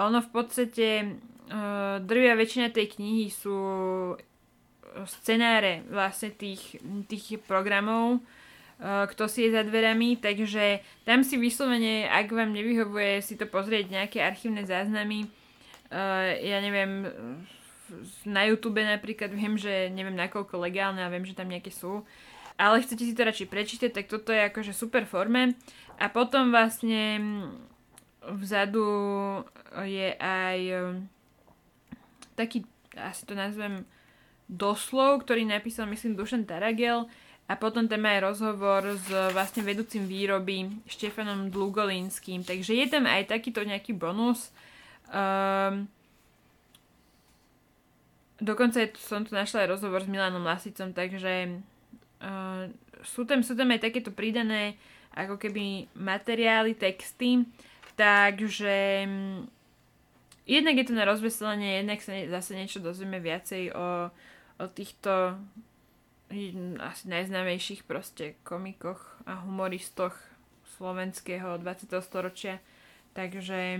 Ono 0.00 0.24
v 0.24 0.30
podstate, 0.32 1.12
uh, 1.52 2.00
drvia 2.00 2.32
väčšina 2.40 2.72
tej 2.72 2.96
knihy 2.96 3.28
sú 3.28 3.52
scenáre 5.04 5.84
vlastne 5.92 6.32
tých, 6.32 6.80
tých 7.04 7.36
programov, 7.44 8.16
uh, 8.16 9.04
kto 9.12 9.28
si 9.28 9.44
je 9.44 9.52
za 9.52 9.60
dverami, 9.60 10.24
takže 10.24 10.80
tam 11.04 11.20
si 11.20 11.36
vyslovene, 11.36 12.08
ak 12.08 12.32
vám 12.32 12.48
nevyhovuje 12.48 13.20
si 13.20 13.36
to 13.36 13.44
pozrieť 13.44 13.92
nejaké 13.92 14.24
archívne 14.24 14.64
záznamy, 14.64 15.28
ja 16.42 16.58
neviem, 16.58 17.06
na 18.24 18.48
YouTube 18.48 18.80
napríklad 18.80 19.30
viem, 19.32 19.54
že 19.58 19.90
neviem 19.90 20.16
nakoľko 20.16 20.56
legálne 20.60 21.02
a 21.02 21.12
viem, 21.12 21.24
že 21.24 21.36
tam 21.36 21.50
nejaké 21.50 21.70
sú. 21.70 22.02
Ale 22.54 22.82
chcete 22.82 23.02
si 23.02 23.16
to 23.18 23.26
radšej 23.26 23.50
prečítať, 23.50 23.90
tak 23.90 24.06
toto 24.06 24.30
je 24.30 24.46
akože 24.46 24.70
super 24.70 25.02
forme. 25.10 25.58
A 25.98 26.06
potom 26.10 26.54
vlastne 26.54 27.22
vzadu 28.22 28.86
je 29.82 30.14
aj 30.16 30.58
um, 30.78 31.06
taký, 32.38 32.62
asi 32.94 33.22
to 33.26 33.34
nazvem 33.34 33.82
doslov, 34.46 35.26
ktorý 35.26 35.42
napísal 35.48 35.90
myslím 35.90 36.14
Dušan 36.14 36.46
Taragel 36.46 37.10
a 37.44 37.54
potom 37.58 37.84
tam 37.90 38.06
aj 38.08 38.24
rozhovor 38.24 38.96
s 38.96 39.08
vlastne 39.36 39.60
vedúcim 39.66 40.08
výroby 40.08 40.80
Štefanom 40.88 41.52
Dlugolinským. 41.52 42.46
Takže 42.46 42.72
je 42.72 42.86
tam 42.88 43.04
aj 43.04 43.28
takýto 43.28 43.60
nejaký 43.66 43.92
bonus. 43.92 44.48
Um, 45.12 45.90
Dokonca 48.44 48.84
som 49.00 49.24
tu 49.24 49.32
našla 49.32 49.64
aj 49.64 49.72
rozhovor 49.72 50.04
s 50.04 50.12
Milanom 50.12 50.44
Lasicom, 50.44 50.92
takže 50.92 51.64
uh, 52.20 52.68
sú, 53.00 53.24
tam, 53.24 53.40
sú 53.40 53.56
tam 53.56 53.72
aj 53.72 53.88
takéto 53.88 54.12
pridané 54.12 54.76
ako 55.16 55.40
keby 55.40 55.88
materiály, 55.96 56.76
texty, 56.76 57.48
takže 57.96 59.08
um, 59.08 59.48
jednak 60.44 60.76
je 60.76 60.86
to 60.92 60.94
na 60.94 61.08
rozveselenie, 61.08 61.80
jednak 61.80 62.04
sa 62.04 62.12
zase 62.28 62.52
niečo 62.52 62.84
dozvieme 62.84 63.16
viacej 63.16 63.72
o, 63.72 64.12
o 64.60 64.64
týchto 64.68 65.40
asi 66.82 67.04
najznámejších 67.08 67.86
proste 67.88 68.34
komikoch 68.42 69.00
a 69.24 69.40
humoristoch 69.46 70.12
slovenského 70.76 71.56
20. 71.62 71.88
storočia. 72.02 72.58
Takže 73.14 73.78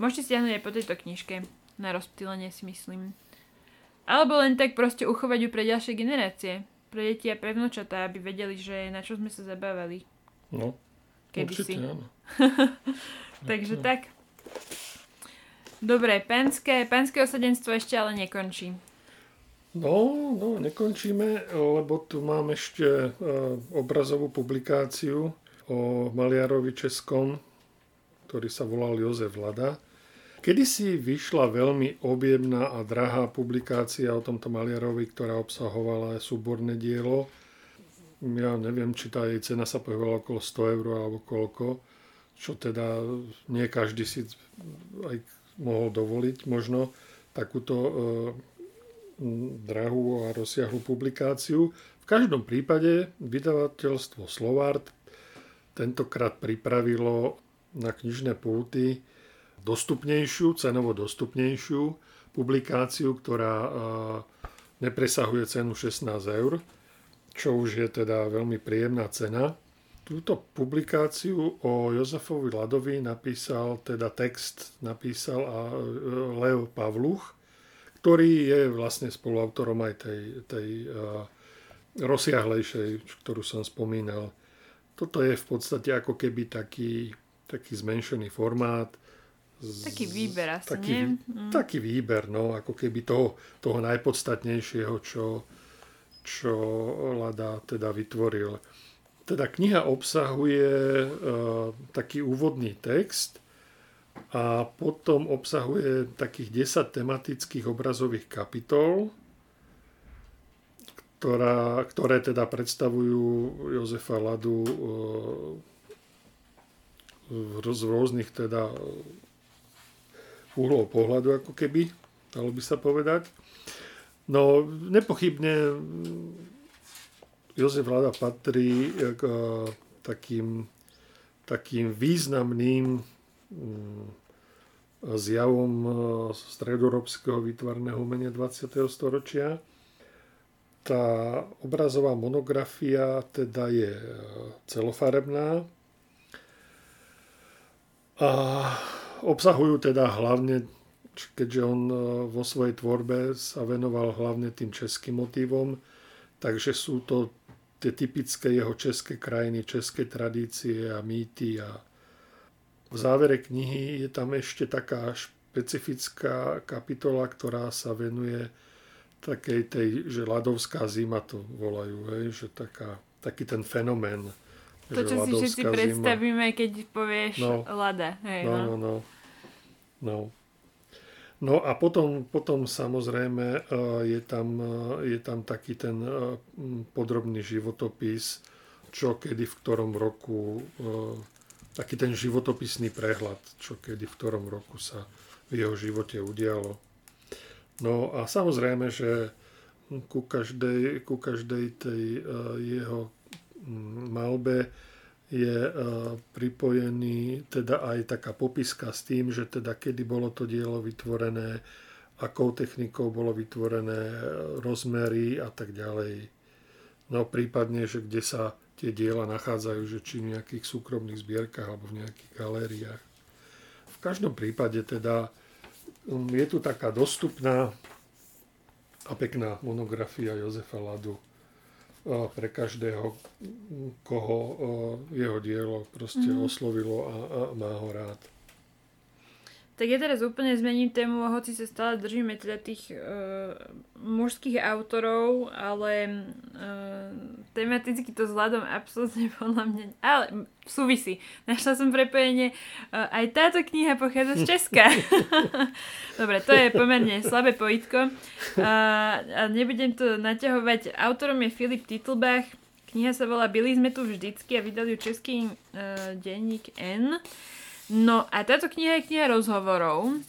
môžete 0.00 0.32
stiahnuť 0.32 0.52
aj 0.56 0.64
po 0.64 0.72
tejto 0.72 0.94
knižke 0.96 1.34
na 1.76 1.92
rozptýlenie 1.92 2.48
si 2.48 2.64
myslím. 2.64 3.12
Alebo 4.08 4.40
len 4.40 4.56
tak 4.56 4.72
proste 4.72 5.04
uchovať 5.04 5.38
ju 5.44 5.48
pre 5.52 5.68
ďalšie 5.68 5.92
generácie. 5.92 6.64
Pre 6.88 7.04
deti 7.04 7.28
a 7.28 7.36
pre 7.36 7.52
vnúčatá, 7.52 8.08
aby 8.08 8.24
vedeli, 8.24 8.56
že 8.56 8.88
na 8.88 9.04
čo 9.04 9.20
sme 9.20 9.28
sa 9.28 9.44
zabávali. 9.44 10.08
No, 10.48 10.72
Kedy 11.36 11.52
určite 11.52 11.76
si. 11.76 11.84
áno. 11.84 12.08
Takže 13.48 13.76
tak. 13.84 14.08
Dobre, 15.84 16.24
pánske, 16.24 16.88
pánske 16.88 17.20
osadenstvo 17.20 17.76
ešte 17.76 17.94
ale 18.00 18.16
nekončí. 18.16 18.72
No, 19.76 20.10
no, 20.34 20.56
nekončíme, 20.56 21.52
lebo 21.52 22.02
tu 22.08 22.24
mám 22.24 22.48
ešte 22.50 23.12
uh, 23.12 23.12
obrazovú 23.76 24.32
publikáciu 24.32 25.30
o 25.68 26.08
maliarovi 26.16 26.72
českom, 26.72 27.36
ktorý 28.26 28.48
sa 28.48 28.64
volal 28.64 28.96
Jozef 28.96 29.36
Lada. 29.36 29.76
Kedysi 30.38 30.94
vyšla 30.94 31.50
veľmi 31.50 32.06
objemná 32.06 32.70
a 32.70 32.86
drahá 32.86 33.26
publikácia 33.26 34.14
o 34.14 34.22
tomto 34.22 34.46
maliarovi, 34.46 35.10
ktorá 35.10 35.34
obsahovala 35.34 36.22
súborné 36.22 36.78
dielo. 36.78 37.26
Ja 38.22 38.54
neviem, 38.54 38.94
či 38.94 39.10
tá 39.10 39.26
jej 39.26 39.42
cena 39.42 39.66
sa 39.66 39.82
pohybovala 39.82 40.22
okolo 40.22 40.38
100 40.42 40.74
eur 40.78 40.86
alebo 40.94 41.18
koľko, 41.26 41.66
čo 42.38 42.54
teda 42.54 43.02
nie 43.50 43.66
každý 43.66 44.06
si 44.06 44.26
aj 45.06 45.18
mohol 45.58 45.90
dovoliť 45.90 46.46
možno 46.46 46.94
takúto 47.34 47.74
e, 47.74 47.90
drahú 49.66 50.26
a 50.26 50.34
rozsiahlu 50.34 50.78
publikáciu. 50.82 51.74
V 51.74 52.06
každom 52.06 52.46
prípade 52.46 53.10
vydavateľstvo 53.18 54.30
Slovart 54.30 54.94
tentokrát 55.74 56.38
pripravilo 56.38 57.38
na 57.74 57.90
knižné 57.90 58.38
pulty 58.38 59.02
dostupnejšiu, 59.64 60.54
cenovo 60.58 60.94
dostupnejšiu 60.94 61.96
publikáciu, 62.32 63.18
ktorá 63.18 63.54
e, 63.64 63.70
nepresahuje 64.84 65.44
cenu 65.48 65.74
16 65.74 66.06
eur, 66.38 66.62
čo 67.34 67.54
už 67.58 67.68
je 67.82 67.88
teda 68.02 68.30
veľmi 68.30 68.62
príjemná 68.62 69.10
cena. 69.10 69.54
Túto 70.06 70.40
publikáciu 70.56 71.60
o 71.62 71.92
Jozefovi 71.92 72.48
Ladovi 72.54 72.96
napísal, 73.02 73.84
teda 73.84 74.08
text 74.14 74.78
napísal 74.80 75.40
a 75.44 75.58
e, 75.70 75.76
Leo 76.38 76.70
Pavluch, 76.70 77.38
ktorý 77.98 78.30
je 78.54 78.60
vlastne 78.70 79.10
spoluautorom 79.10 79.82
aj 79.82 79.94
tej, 80.06 80.22
tej 80.46 80.68
uh, 80.86 81.26
rozsiahlejšej, 81.98 83.02
ktorú 83.26 83.42
som 83.42 83.66
spomínal. 83.66 84.30
Toto 84.94 85.18
je 85.22 85.34
v 85.34 85.44
podstate 85.44 85.90
ako 85.90 86.14
keby 86.14 86.46
taký, 86.46 87.10
taký 87.50 87.74
zmenšený 87.74 88.30
formát. 88.30 88.90
Z, 89.58 89.90
taký 89.90 90.06
výber 90.06 90.48
asi, 90.54 90.70
taký, 90.70 90.94
nie? 90.94 91.18
Mm. 91.26 91.50
Taký 91.50 91.78
výber, 91.82 92.30
no, 92.30 92.54
ako 92.54 92.78
keby 92.78 93.02
toho, 93.02 93.34
toho 93.58 93.82
najpodstatnejšieho, 93.82 94.94
čo, 95.02 95.42
čo 96.22 96.52
Lada 97.18 97.58
teda 97.66 97.90
vytvoril. 97.90 98.54
Teda 99.26 99.50
kniha 99.50 99.82
obsahuje 99.90 100.70
uh, 101.04 101.74
taký 101.90 102.22
úvodný 102.22 102.78
text 102.78 103.42
a 104.30 104.62
potom 104.62 105.26
obsahuje 105.26 106.14
takých 106.14 106.70
10 106.70 106.94
tematických 107.02 107.66
obrazových 107.66 108.30
kapitol, 108.30 109.10
ktorá, 111.18 111.82
ktoré 111.82 112.22
teda 112.22 112.46
predstavujú 112.46 113.26
Jozefa 113.74 114.22
Ladu 114.22 114.62
uh, 114.62 115.58
z 117.58 117.82
rôznych 117.84 118.30
teda 118.32 118.70
uhlov 120.58 120.90
pohľadu, 120.90 121.38
ako 121.38 121.54
keby, 121.54 121.86
dalo 122.34 122.50
by 122.50 122.62
sa 122.62 122.74
povedať. 122.74 123.30
No, 124.28 124.66
nepochybne 124.66 125.78
Jozef 127.58 127.86
Vláda 127.86 128.14
patrí 128.14 128.92
k 128.94 129.22
eh, 129.22 129.66
takým, 130.02 130.68
takým 131.42 131.90
významným 131.90 133.02
mm, 133.50 134.06
zjavom 135.16 135.72
eh, 135.82 135.94
stredoeurópskeho 136.34 137.42
výtvarného 137.42 137.98
umenia 137.98 138.30
20. 138.30 138.68
storočia. 138.86 139.58
Tá 140.86 141.04
obrazová 141.64 142.14
monografia 142.14 143.26
teda 143.34 143.72
je 143.72 143.90
eh, 143.90 144.06
celofarebná 144.70 145.66
a 148.18 148.30
obsahujú 149.22 149.78
teda 149.82 150.06
hlavne, 150.18 150.66
keďže 151.34 151.62
on 151.66 151.80
vo 152.30 152.42
svojej 152.46 152.78
tvorbe 152.78 153.34
sa 153.34 153.66
venoval 153.66 154.14
hlavne 154.14 154.54
tým 154.54 154.70
českým 154.70 155.18
motívom, 155.18 155.78
takže 156.38 156.70
sú 156.70 157.02
to 157.02 157.34
tie 157.78 157.94
typické 157.94 158.58
jeho 158.58 158.74
české 158.74 159.16
krajiny, 159.16 159.62
české 159.62 160.04
tradície 160.04 160.90
a 160.90 160.98
mýty 161.02 161.62
a 161.62 161.78
v 162.90 162.96
závere 162.96 163.38
knihy 163.38 164.02
je 164.02 164.08
tam 164.08 164.34
ešte 164.34 164.66
taká 164.66 165.14
špecifická 165.14 166.64
kapitola, 166.66 167.28
ktorá 167.28 167.70
sa 167.70 167.92
venuje 167.94 168.48
takej 169.20 169.60
tej, 169.68 169.88
že 170.06 170.22
ľadovská 170.24 170.86
zima 170.86 171.20
to 171.20 171.42
volajú, 171.58 171.98
hej, 172.14 172.24
že 172.32 172.46
taká, 172.54 172.98
taký 173.20 173.44
ten 173.44 173.62
fenomén. 173.66 174.30
To, 174.88 175.00
čo 175.04 175.16
si 175.28 175.30
všetci 175.36 175.62
zima. 175.68 175.72
predstavíme, 175.72 176.46
keď 176.56 176.70
povieš 176.92 177.44
no, 177.44 177.64
lada. 177.68 178.16
Hej, 178.24 178.48
no, 178.48 178.56
no, 178.56 178.74
no. 178.76 178.94
no. 180.00 180.18
No 181.38 181.62
a 181.62 181.78
potom, 181.78 182.26
potom 182.26 182.66
samozrejme 182.66 183.46
e, 183.46 183.60
je 184.10 184.20
tam, 184.26 184.58
e, 184.58 185.14
je 185.14 185.18
tam 185.22 185.46
taký 185.46 185.78
ten 185.78 186.02
e, 186.02 186.34
podrobný 186.90 187.46
životopis, 187.46 188.42
čo 188.90 189.22
kedy 189.22 189.46
v 189.46 189.54
ktorom 189.60 189.92
roku, 190.00 190.64
taký 191.76 192.00
ten 192.00 192.16
životopisný 192.16 192.88
prehľad, 192.88 193.36
čo 193.60 193.76
kedy 193.76 194.08
v 194.08 194.16
ktorom 194.16 194.48
roku 194.48 194.80
sa 194.80 195.04
v 195.52 195.60
jeho 195.60 195.76
živote 195.76 196.16
udialo. 196.18 196.80
No 197.84 198.16
a 198.16 198.24
samozrejme, 198.24 198.88
že 198.88 199.28
ku 200.08 200.24
každej, 200.24 201.04
ku 201.04 201.20
každej 201.20 201.64
tej 201.76 202.24
jeho 202.64 203.12
malbe 204.10 204.70
je 205.28 205.56
e, 205.68 205.72
pripojený 206.32 207.48
teda 207.52 207.84
aj 207.84 208.16
taká 208.16 208.32
popiska 208.32 208.88
s 208.92 209.04
tým, 209.04 209.28
že 209.28 209.44
teda 209.44 209.76
kedy 209.76 210.04
bolo 210.08 210.32
to 210.32 210.48
dielo 210.48 210.80
vytvorené, 210.80 211.60
akou 212.24 212.56
technikou 212.56 213.12
bolo 213.12 213.36
vytvorené, 213.36 214.00
e, 214.08 214.20
rozmery 214.64 215.36
a 215.36 215.52
tak 215.52 215.76
ďalej. 215.76 216.32
No 217.12 217.28
prípadne, 217.28 217.84
že 217.84 218.00
kde 218.00 218.20
sa 218.24 218.56
tie 218.78 218.94
diela 218.94 219.28
nachádzajú, 219.28 219.82
že 219.84 219.98
či 220.00 220.22
v 220.22 220.38
nejakých 220.38 220.64
súkromných 220.64 221.20
zbierkach 221.20 221.66
alebo 221.66 221.90
v 221.90 222.04
nejakých 222.04 222.32
galériách. 222.38 223.02
V 223.90 223.96
každom 223.98 224.32
prípade 224.38 224.78
teda 224.86 225.34
um, 226.06 226.30
je 226.30 226.46
tu 226.46 226.62
taká 226.62 226.94
dostupná 226.94 227.74
a 229.08 229.12
pekná 229.18 229.58
monografia 229.66 230.38
Jozefa 230.38 230.78
Ladu 230.78 231.18
pre 232.34 232.48
každého, 232.48 233.16
koho 234.02 234.38
jeho 235.12 235.38
dielo 235.44 235.84
proste 235.92 236.24
mm-hmm. 236.24 236.46
oslovilo 236.48 236.96
a, 237.04 237.14
a 237.14 237.40
má 237.54 237.72
ho 237.76 237.92
rád. 237.92 238.20
Tak 239.78 239.86
ja 239.86 240.02
teraz 240.02 240.26
úplne 240.26 240.58
zmením 240.58 240.90
tému, 240.90 241.30
hoci 241.30 241.54
sa 241.54 241.62
stále 241.62 242.02
držíme 242.02 242.34
teda 242.34 242.58
tých 242.58 242.90
uh, 242.90 243.54
mužských 244.02 244.58
autorov, 244.58 245.54
ale 245.54 246.26
uh, 246.58 247.14
tematicky 247.54 248.10
to 248.10 248.26
vzhľadom 248.26 248.66
absolútne 248.66 249.30
podľa 249.38 249.64
mňa, 249.70 249.84
ale 250.02 250.50
súvisí. 250.66 251.22
Našla 251.46 251.78
som 251.78 251.94
prepojenie, 251.94 252.50
uh, 252.90 253.06
aj 253.22 253.24
táto 253.30 253.62
kniha 253.62 253.94
pochádza 253.94 254.42
z 254.42 254.50
Česka. 254.50 254.90
Dobre, 256.20 256.42
to 256.42 256.58
je 256.58 256.74
pomerne 256.74 257.22
slabé 257.22 257.54
pojitko. 257.54 258.10
Uh, 258.58 259.14
a 259.22 259.46
nebudem 259.46 259.94
to 259.94 260.18
naťahovať. 260.18 260.98
Autorom 260.98 261.38
je 261.46 261.54
Filip 261.54 261.86
Titlbach. 261.86 262.50
Kniha 262.90 263.14
sa 263.14 263.30
volá 263.30 263.46
Byli 263.46 263.78
sme 263.78 263.94
tu 263.94 264.02
vždycky 264.02 264.58
a 264.58 264.64
vydali 264.66 264.98
ju 264.98 264.98
český 264.98 265.46
uh, 265.46 266.18
denník 266.18 266.74
N. 266.82 267.22
No 267.88 268.28
a 268.28 268.44
táto 268.44 268.68
kniha 268.68 269.00
je 269.00 269.06
kniha 269.08 269.32
rozhovorov. 269.32 270.20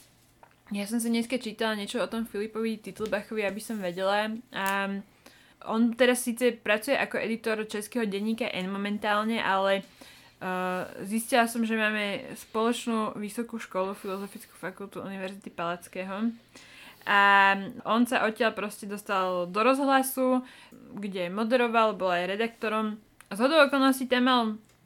Ja 0.71 0.87
som 0.87 1.03
si 1.03 1.11
dneska 1.11 1.35
čítala 1.35 1.75
niečo 1.75 1.99
o 1.99 2.07
tom 2.07 2.23
Filipovi 2.23 2.79
Titlbachovi, 2.79 3.43
aby 3.43 3.59
som 3.59 3.83
vedela. 3.83 4.31
A 4.55 4.87
on 5.67 5.91
teraz 5.91 6.23
síce 6.23 6.55
pracuje 6.55 6.95
ako 6.95 7.19
editor 7.19 7.59
českého 7.67 8.07
denníka 8.07 8.47
N 8.47 8.71
momentálne, 8.71 9.43
ale 9.43 9.83
uh, 10.39 10.87
zistila 11.03 11.51
som, 11.51 11.67
že 11.67 11.75
máme 11.75 12.31
spoločnú 12.37 13.19
vysokú 13.19 13.59
školu, 13.59 13.91
Filozofickú 13.91 14.55
fakultu 14.55 15.03
Univerzity 15.03 15.51
Palackého. 15.51 16.31
A 17.03 17.19
on 17.83 18.07
sa 18.07 18.23
odtiaľ 18.23 18.55
proste 18.55 18.87
dostal 18.87 19.51
do 19.51 19.59
rozhlasu, 19.59 20.47
kde 20.95 21.27
moderoval, 21.27 21.97
bol 21.97 22.13
aj 22.13 22.39
redaktorom. 22.39 23.01
Z 23.27 23.39
hodou 23.41 23.67
okolností 23.67 24.07
tam 24.07 24.23
mal 24.29 24.43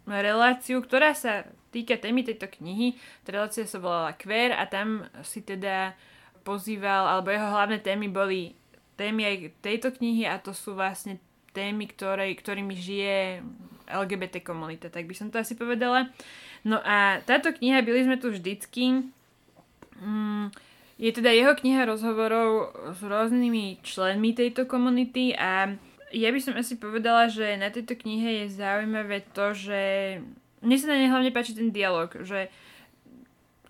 reláciu, 0.07 0.81
ktorá 0.81 1.13
sa 1.13 1.45
týka 1.73 1.97
témy 1.97 2.21
tejto 2.21 2.45
knihy. 2.45 2.93
Tá 3.25 3.33
relácia 3.33 3.65
sa 3.65 3.81
volala 3.81 4.13
Queer 4.13 4.53
a 4.53 4.69
tam 4.69 5.09
si 5.25 5.41
teda 5.41 5.97
pozýval, 6.45 7.09
alebo 7.09 7.33
jeho 7.33 7.49
hlavné 7.49 7.81
témy 7.81 8.13
boli 8.13 8.53
témy 8.93 9.25
aj 9.25 9.35
tejto 9.65 9.89
knihy 9.97 10.29
a 10.29 10.37
to 10.37 10.53
sú 10.53 10.77
vlastne 10.77 11.17
témy, 11.57 11.89
ktoré, 11.89 12.29
ktorými 12.37 12.77
žije 12.77 13.41
LGBT 13.89 14.45
komunita, 14.45 14.93
tak 14.93 15.09
by 15.09 15.15
som 15.17 15.33
to 15.33 15.41
asi 15.41 15.57
povedala. 15.57 16.13
No 16.63 16.79
a 16.81 17.19
táto 17.25 17.51
kniha, 17.51 17.83
byli 17.83 18.05
sme 18.05 18.17
tu 18.21 18.31
vždycky, 18.31 19.09
mm, 19.99 20.53
je 21.01 21.11
teda 21.11 21.33
jeho 21.33 21.53
kniha 21.57 21.89
rozhovorov 21.89 22.73
s 22.93 23.01
rôznymi 23.01 23.81
členmi 23.81 24.31
tejto 24.31 24.69
komunity 24.69 25.33
a 25.35 25.73
ja 26.13 26.29
by 26.29 26.39
som 26.39 26.53
asi 26.53 26.77
povedala, 26.77 27.25
že 27.27 27.57
na 27.57 27.73
tejto 27.73 27.97
knihe 27.97 28.45
je 28.45 28.53
zaujímavé 28.53 29.25
to, 29.33 29.57
že 29.57 29.81
mne 30.63 30.77
sa 30.79 30.87
na 30.89 30.97
nej 30.97 31.11
hlavne 31.11 31.35
páči 31.35 31.53
ten 31.53 31.69
dialog, 31.69 32.09
že 32.23 32.47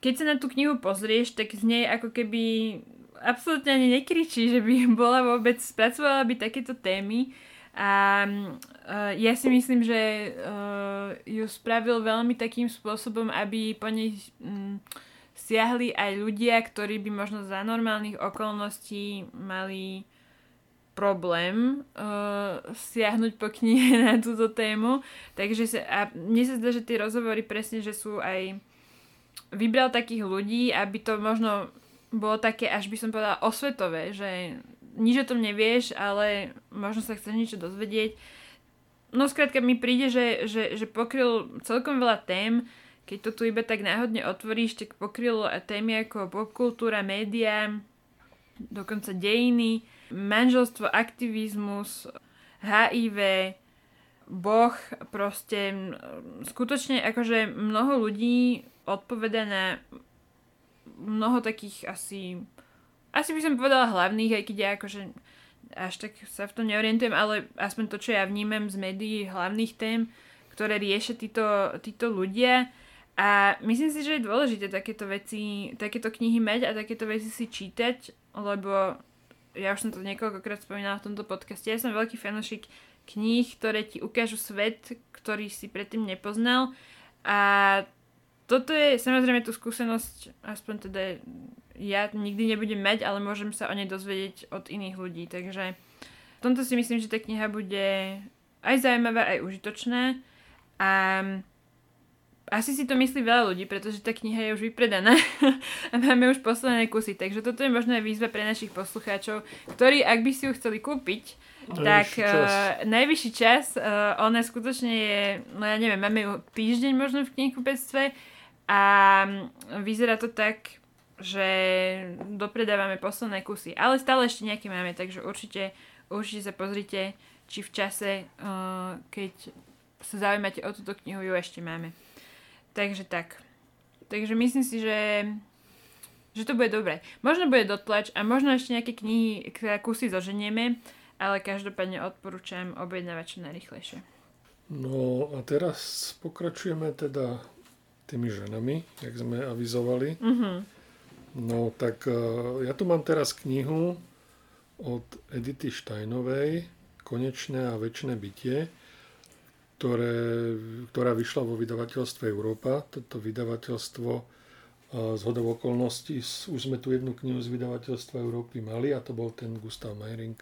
keď 0.04 0.14
sa 0.14 0.26
na 0.30 0.36
tú 0.38 0.52
knihu 0.52 0.78
pozrieš, 0.78 1.34
tak 1.34 1.56
z 1.56 1.64
nej 1.64 1.84
ako 1.90 2.14
keby 2.14 2.44
absolútne 3.24 3.72
ani 3.72 3.88
nekričí, 4.00 4.52
že 4.52 4.60
by 4.60 4.88
bola 5.00 5.24
vôbec, 5.24 5.58
spracovala 5.58 6.28
by 6.28 6.36
takéto 6.38 6.76
témy. 6.78 7.32
A 7.74 8.22
uh, 8.30 9.12
ja 9.18 9.34
si 9.34 9.50
myslím, 9.50 9.82
že 9.82 10.30
uh, 10.38 11.18
ju 11.26 11.42
spravil 11.50 12.06
veľmi 12.06 12.38
takým 12.38 12.70
spôsobom, 12.70 13.34
aby 13.34 13.74
po 13.74 13.90
nej 13.90 14.14
um, 14.38 14.78
siahli 15.34 15.90
aj 15.98 16.22
ľudia, 16.22 16.62
ktorí 16.62 17.02
by 17.02 17.10
možno 17.10 17.42
za 17.42 17.66
normálnych 17.66 18.22
okolností 18.22 19.26
mali 19.34 20.06
problém 20.94 21.82
uh, 21.98 22.62
siahnuť 22.70 23.38
po 23.42 23.50
knihe 23.50 23.98
na 24.06 24.22
túto 24.22 24.50
tému. 24.50 25.02
Takže 25.34 25.66
sa, 25.66 25.80
a 25.90 26.00
mne 26.14 26.44
sa 26.46 26.56
zdá, 26.62 26.70
že 26.70 26.86
tie 26.86 27.02
rozhovory 27.02 27.42
presne, 27.42 27.82
že 27.82 27.94
sú 27.94 28.22
aj 28.22 28.58
vybral 29.54 29.90
takých 29.90 30.26
ľudí, 30.26 30.70
aby 30.74 30.98
to 31.02 31.18
možno 31.18 31.74
bolo 32.14 32.38
také, 32.38 32.70
až 32.70 32.90
by 32.90 32.98
som 32.98 33.10
povedala, 33.10 33.42
osvetové, 33.42 34.14
že 34.14 34.62
nič 34.94 35.26
o 35.26 35.30
tom 35.34 35.42
nevieš, 35.42 35.98
ale 35.98 36.54
možno 36.70 37.02
sa 37.02 37.18
chceš 37.18 37.34
niečo 37.34 37.58
dozvedieť. 37.58 38.14
No 39.14 39.26
skrátka 39.26 39.62
mi 39.62 39.78
príde, 39.78 40.10
že, 40.10 40.46
že, 40.46 40.78
že 40.78 40.86
pokryl 40.86 41.50
celkom 41.66 41.98
veľa 41.98 42.22
tém, 42.26 42.70
keď 43.10 43.30
to 43.30 43.30
tu 43.34 43.42
iba 43.50 43.66
tak 43.66 43.82
náhodne 43.82 44.26
otvoríš, 44.26 44.78
tak 44.78 44.98
pokryl 44.98 45.46
témy 45.66 46.06
ako 46.06 46.30
popkultúra, 46.30 47.02
média, 47.02 47.74
dokonca 48.58 49.12
dejiny, 49.12 49.82
manželstvo, 50.14 50.86
aktivizmus, 50.88 52.08
HIV, 52.62 53.20
Boh, 54.24 54.76
proste 55.12 55.92
skutočne 56.48 57.04
akože 57.04 57.52
mnoho 57.52 58.08
ľudí 58.08 58.64
odpoveda 58.88 59.44
na 59.44 59.64
mnoho 60.96 61.44
takých 61.44 61.92
asi, 61.92 62.40
asi 63.12 63.30
by 63.36 63.42
som 63.44 63.60
povedala 63.60 63.92
hlavných, 63.92 64.40
aj 64.40 64.44
keď 64.48 64.56
ja 64.56 64.70
akože 64.80 65.02
až 65.74 66.08
tak 66.08 66.14
sa 66.30 66.46
v 66.46 66.56
tom 66.56 66.66
neorientujem, 66.70 67.12
ale 67.12 67.50
aspoň 67.58 67.90
to, 67.90 67.98
čo 67.98 68.14
ja 68.14 68.24
vnímam 68.30 68.70
z 68.70 68.78
médií 68.78 69.26
hlavných 69.26 69.74
tém, 69.76 70.08
ktoré 70.54 70.78
riešia 70.78 71.18
títo, 71.18 71.74
títo 71.82 72.14
ľudia. 72.14 72.70
A 73.14 73.58
myslím 73.62 73.90
si, 73.94 74.06
že 74.06 74.18
je 74.18 74.26
dôležité 74.26 74.70
takéto 74.70 75.06
veci, 75.06 75.74
takéto 75.78 76.10
knihy 76.10 76.42
mať 76.42 76.70
a 76.70 76.78
takéto 76.78 77.06
veci 77.06 77.30
si 77.30 77.46
čítať, 77.50 78.14
lebo 78.38 78.98
ja 79.54 79.74
už 79.74 79.80
som 79.86 79.92
to 79.94 80.02
niekoľkokrát 80.02 80.66
spomínala 80.66 81.00
v 81.00 81.12
tomto 81.12 81.24
podcaste. 81.26 81.70
Ja 81.70 81.78
som 81.78 81.94
veľký 81.94 82.18
fanošik 82.18 82.70
kníh, 83.10 83.48
ktoré 83.60 83.86
ti 83.86 84.02
ukážu 84.02 84.40
svet, 84.40 84.98
ktorý 85.14 85.52
si 85.52 85.70
predtým 85.70 86.04
nepoznal. 86.08 86.72
A 87.24 87.40
toto 88.50 88.76
je 88.76 89.00
samozrejme 89.00 89.46
tú 89.46 89.56
skúsenosť, 89.56 90.44
aspoň 90.44 90.76
teda 90.90 91.02
ja 91.80 92.12
nikdy 92.12 92.54
nebudem 92.54 92.82
mať, 92.82 93.02
ale 93.02 93.24
môžem 93.24 93.50
sa 93.56 93.70
o 93.70 93.74
nej 93.74 93.90
dozvedieť 93.90 94.52
od 94.54 94.70
iných 94.70 94.96
ľudí. 95.00 95.26
Takže 95.26 95.74
v 95.74 96.42
tomto 96.44 96.62
si 96.62 96.76
myslím, 96.76 97.00
že 97.02 97.10
tá 97.10 97.18
kniha 97.18 97.50
bude 97.50 98.20
aj 98.62 98.76
zaujímavá, 98.84 99.26
aj 99.26 99.44
užitočná. 99.44 100.20
A 100.78 100.92
asi 102.54 102.78
si 102.78 102.86
to 102.86 102.94
myslí 102.94 103.26
veľa 103.26 103.50
ľudí, 103.50 103.66
pretože 103.66 104.06
tá 104.06 104.14
kniha 104.14 104.46
je 104.46 104.54
už 104.54 104.62
vypredaná 104.70 105.18
a 105.92 105.96
máme 105.98 106.30
už 106.30 106.46
posledné 106.46 106.86
kusy. 106.86 107.18
Takže 107.18 107.42
toto 107.42 107.66
je 107.66 107.74
možno 107.74 107.98
aj 107.98 108.06
výzva 108.06 108.30
pre 108.30 108.46
našich 108.46 108.70
poslucháčov, 108.70 109.42
ktorí, 109.74 110.06
ak 110.06 110.22
by 110.22 110.32
si 110.32 110.46
ju 110.46 110.54
chceli 110.54 110.78
kúpiť, 110.78 111.34
tak 111.82 112.14
čas. 112.14 112.52
Uh, 112.52 112.86
najvyšší 112.86 113.32
čas. 113.34 113.74
Uh, 113.74 114.14
ona 114.22 114.46
skutočne 114.46 114.92
je, 114.94 115.22
no 115.58 115.66
ja 115.66 115.82
neviem, 115.82 115.98
máme 115.98 116.20
ju 116.22 116.34
týždeň 116.54 116.94
možno 116.94 117.26
v 117.26 117.34
knihkupectve 117.34 118.14
a 118.70 118.82
vyzerá 119.82 120.22
to 120.22 120.30
tak, 120.30 120.78
že 121.18 121.48
dopredávame 122.38 123.00
posledné 123.00 123.42
kusy. 123.42 123.74
Ale 123.74 123.98
stále 123.98 124.28
ešte 124.28 124.46
nejaké 124.46 124.68
máme, 124.70 124.94
takže 124.94 125.24
určite, 125.26 125.72
určite 126.12 126.52
sa 126.52 126.54
pozrite, 126.54 127.18
či 127.48 127.60
v 127.66 127.70
čase, 127.74 128.12
uh, 128.44 129.00
keď 129.10 129.34
sa 130.04 130.16
zaujímate 130.20 130.60
o 130.62 130.70
túto 130.76 130.94
knihu, 131.02 131.24
ju 131.24 131.34
ešte 131.34 131.64
máme. 131.64 131.96
Takže 132.74 133.06
tak. 133.06 133.38
Takže 134.10 134.36
myslím 134.36 134.66
si, 134.66 134.82
že 134.82 135.26
že 136.34 136.50
to 136.50 136.58
bude 136.58 136.74
dobré. 136.74 137.06
Možno 137.22 137.46
bude 137.46 137.70
dotlač 137.70 138.10
a 138.18 138.26
možno 138.26 138.58
ešte 138.58 138.74
nejaké 138.74 138.98
knihy, 138.98 139.54
kusy 139.86 140.10
zoženieme, 140.10 140.82
ale 141.22 141.38
každopádne 141.38 142.02
odporúčam 142.02 142.74
objednávať 142.74 143.38
čo 143.38 143.46
najrychlejšie. 143.46 144.00
No 144.74 145.30
a 145.38 145.46
teraz 145.46 146.12
pokračujeme 146.26 146.90
teda 146.98 147.38
tými 148.10 148.34
ženami, 148.34 148.82
jak 149.06 149.14
sme 149.14 149.46
avizovali. 149.46 150.18
Mm-hmm. 150.18 150.56
No 151.38 151.70
tak 151.78 152.10
uh, 152.10 152.66
ja 152.66 152.74
tu 152.74 152.90
mám 152.90 153.06
teraz 153.06 153.38
knihu 153.38 153.94
od 154.82 155.06
Edity 155.30 155.70
Štajnovej 155.70 156.66
Konečné 157.06 157.74
a 157.74 157.78
väčšie 157.78 158.16
bytie, 158.18 158.58
ktoré, 159.84 160.16
ktorá 160.96 161.12
vyšla 161.12 161.44
vo 161.44 161.60
vydavateľstve 161.60 162.32
Európa. 162.32 162.88
Toto 162.88 163.20
vydavateľstvo 163.20 164.12
uh, 164.16 164.24
z 165.20 165.22
hodov 165.28 165.60
okolností, 165.60 166.24
už 166.24 166.72
sme 166.72 166.80
tu 166.80 166.96
jednu 166.96 167.12
knihu 167.12 167.44
z 167.44 167.52
vydavateľstva 167.52 168.24
Európy 168.24 168.64
mali 168.64 168.96
a 168.96 169.04
to 169.04 169.12
bol 169.12 169.36
ten 169.36 169.60
Gustav 169.60 169.92
Meiring 170.00 170.40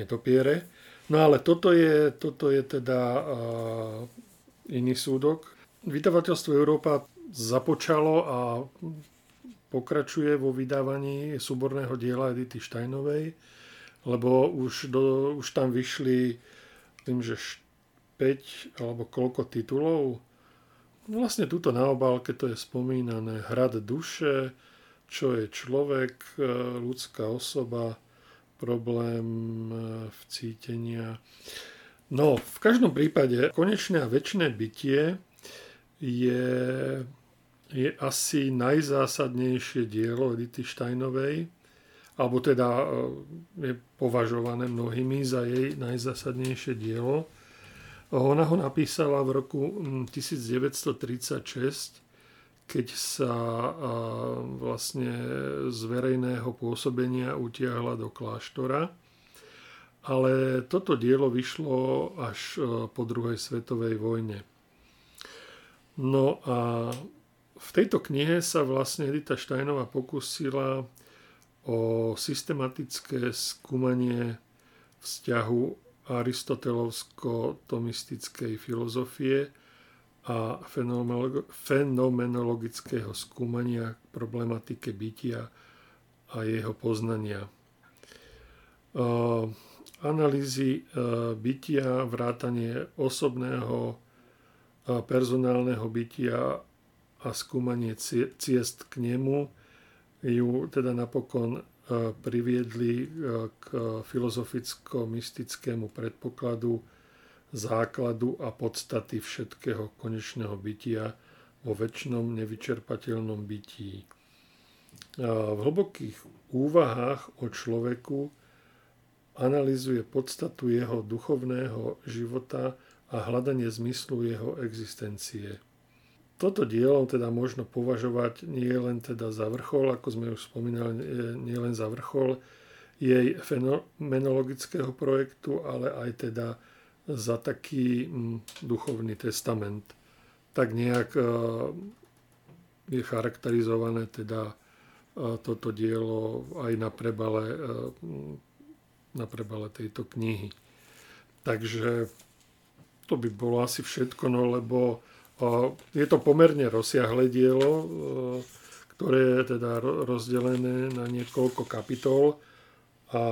Netopiere. 0.00 0.64
No 1.12 1.20
ale 1.20 1.44
toto 1.44 1.76
je, 1.76 2.08
toto 2.16 2.48
je 2.48 2.64
teda 2.64 3.00
uh, 3.20 4.08
iný 4.72 4.96
súdok, 4.96 5.60
Vydavateľstvo 5.80 6.52
Európa 6.52 7.08
započalo 7.32 8.14
a 8.28 8.38
pokračuje 9.72 10.36
vo 10.36 10.52
vydávaní 10.52 11.40
súborného 11.40 11.96
diela 11.96 12.36
Edity 12.36 12.60
Štajnovej, 12.60 13.32
lebo 14.04 14.52
už, 14.52 14.92
do, 14.92 15.32
už 15.40 15.46
tam 15.56 15.72
vyšli 15.72 16.36
tým, 17.08 17.24
že 17.24 17.40
5 18.20 18.84
alebo 18.84 19.08
koľko 19.08 19.48
titulov. 19.48 20.20
Vlastne 21.08 21.48
túto 21.48 21.72
na 21.72 21.88
obálke 21.88 22.36
to 22.36 22.52
je 22.52 22.56
spomínané 22.60 23.40
Hrad 23.48 23.80
duše, 23.80 24.52
čo 25.08 25.32
je 25.34 25.48
človek, 25.48 26.38
ľudská 26.84 27.24
osoba, 27.26 27.96
problém 28.60 29.26
v 30.06 30.20
cítenia. 30.28 31.16
No, 32.12 32.36
v 32.36 32.58
každom 32.60 32.92
prípade 32.92 33.48
konečné 33.56 34.04
a 34.04 34.10
väčšie 34.10 34.52
bytie 34.52 35.16
je, 36.02 36.48
je 37.70 37.88
asi 38.02 38.50
najzásadnejšie 38.50 39.86
dielo 39.86 40.34
Edity 40.34 40.66
Steinovej, 40.66 41.46
alebo 42.20 42.36
teda 42.42 42.68
e, 42.68 42.84
je 43.62 43.72
považované 43.96 44.66
mnohými 44.66 45.24
za 45.24 45.46
jej 45.46 45.78
najzásadnejšie 45.78 46.76
dielo. 46.76 47.30
Ona 48.10 48.42
ho 48.42 48.56
napísala 48.58 49.22
v 49.22 49.30
roku 49.38 49.70
1936, 50.10 52.02
keď 52.66 52.86
sa 52.94 53.34
vlastne 54.58 55.10
z 55.70 55.80
verejného 55.86 56.50
pôsobenia 56.58 57.38
utiahla 57.38 57.94
do 57.94 58.10
kláštora. 58.10 58.90
Ale 60.00 60.64
toto 60.66 60.96
dielo 60.96 61.28
vyšlo 61.28 62.16
až 62.16 62.56
e, 62.56 62.88
po 62.88 63.04
druhej 63.04 63.36
svetovej 63.36 64.00
vojne. 64.00 64.40
No 66.00 66.40
a 66.48 66.88
v 67.60 67.68
tejto 67.76 68.00
knihe 68.00 68.40
sa 68.40 68.64
vlastne 68.64 69.12
Edita 69.12 69.36
Štajnová 69.36 69.84
pokusila 69.84 70.88
o 71.68 71.78
systematické 72.16 73.28
skúmanie 73.36 74.40
vzťahu 75.04 75.89
aristotelovsko-tomistickej 76.10 78.58
filozofie 78.58 79.54
a 80.26 80.58
fenomenologického 81.48 83.14
skúmania 83.14 83.94
problematike 84.10 84.90
bytia 84.90 85.46
a 86.34 86.42
jeho 86.42 86.74
poznania. 86.74 87.46
Analýzy 90.02 90.82
bytia, 91.38 92.02
vrátanie 92.04 92.86
osobného 92.98 93.94
personálneho 94.84 95.88
bytia 95.88 96.60
a 97.20 97.34
skúmanie 97.36 97.94
ciest 98.40 98.88
k 98.90 98.96
nemu 99.00 99.48
ju 100.20 100.68
teda 100.68 100.92
napokon 100.92 101.64
priviedli 102.22 103.10
k 103.58 103.66
filozoficko-mystickému 104.06 105.90
predpokladu 105.90 106.78
základu 107.50 108.38
a 108.38 108.54
podstaty 108.54 109.18
všetkého 109.18 109.98
konečného 109.98 110.54
bytia 110.54 111.18
vo 111.66 111.74
väčšnom 111.74 112.30
nevyčerpateľnom 112.38 113.42
bytí. 113.42 114.06
V 115.18 115.58
hlbokých 115.58 116.16
úvahách 116.54 117.42
o 117.42 117.50
človeku 117.50 118.30
analizuje 119.38 120.06
podstatu 120.06 120.70
jeho 120.70 121.02
duchovného 121.02 121.98
života 122.06 122.78
a 123.10 123.16
hľadanie 123.26 123.66
zmyslu 123.66 124.22
jeho 124.30 124.50
existencie. 124.62 125.58
Toto 126.40 126.64
dielo 126.64 127.04
teda 127.04 127.28
možno 127.28 127.68
považovať 127.68 128.48
nie 128.48 128.72
len 128.72 129.04
teda 129.04 129.28
za 129.28 129.52
vrchol, 129.52 129.92
ako 129.92 130.08
sme 130.08 130.32
už 130.32 130.48
spomínali, 130.48 130.96
nie 131.36 131.52
len 131.52 131.76
za 131.76 131.84
vrchol 131.84 132.40
jej 132.96 133.36
fenomenologického 133.36 134.88
projektu, 134.96 135.60
ale 135.68 135.92
aj 135.92 136.10
teda 136.16 136.56
za 137.04 137.36
taký 137.36 138.08
mm, 138.08 138.64
duchovný 138.64 139.20
testament. 139.20 139.84
Tak 140.56 140.72
nejak 140.72 141.12
e, 141.16 141.22
je 142.88 143.02
charakterizované 143.04 144.08
teda 144.08 144.52
e, 144.52 144.54
toto 145.44 145.76
dielo 145.76 146.48
aj 146.64 146.72
na 146.76 146.88
prebale, 146.88 147.44
e, 147.52 147.56
na 149.12 149.26
prebale 149.28 149.68
tejto 149.68 150.08
knihy. 150.08 150.48
Takže 151.44 152.08
to 153.08 153.14
by 153.16 153.28
bolo 153.28 153.64
asi 153.64 153.84
všetko, 153.84 154.28
no 154.28 154.56
lebo 154.56 155.04
je 155.96 156.06
to 156.06 156.18
pomerne 156.20 156.68
rozsiahle 156.68 157.32
dielo, 157.32 157.88
ktoré 158.96 159.40
je 159.40 159.56
teda 159.56 159.80
rozdelené 159.80 160.92
na 160.92 161.08
niekoľko 161.08 161.64
kapitol 161.64 162.36
a 163.10 163.22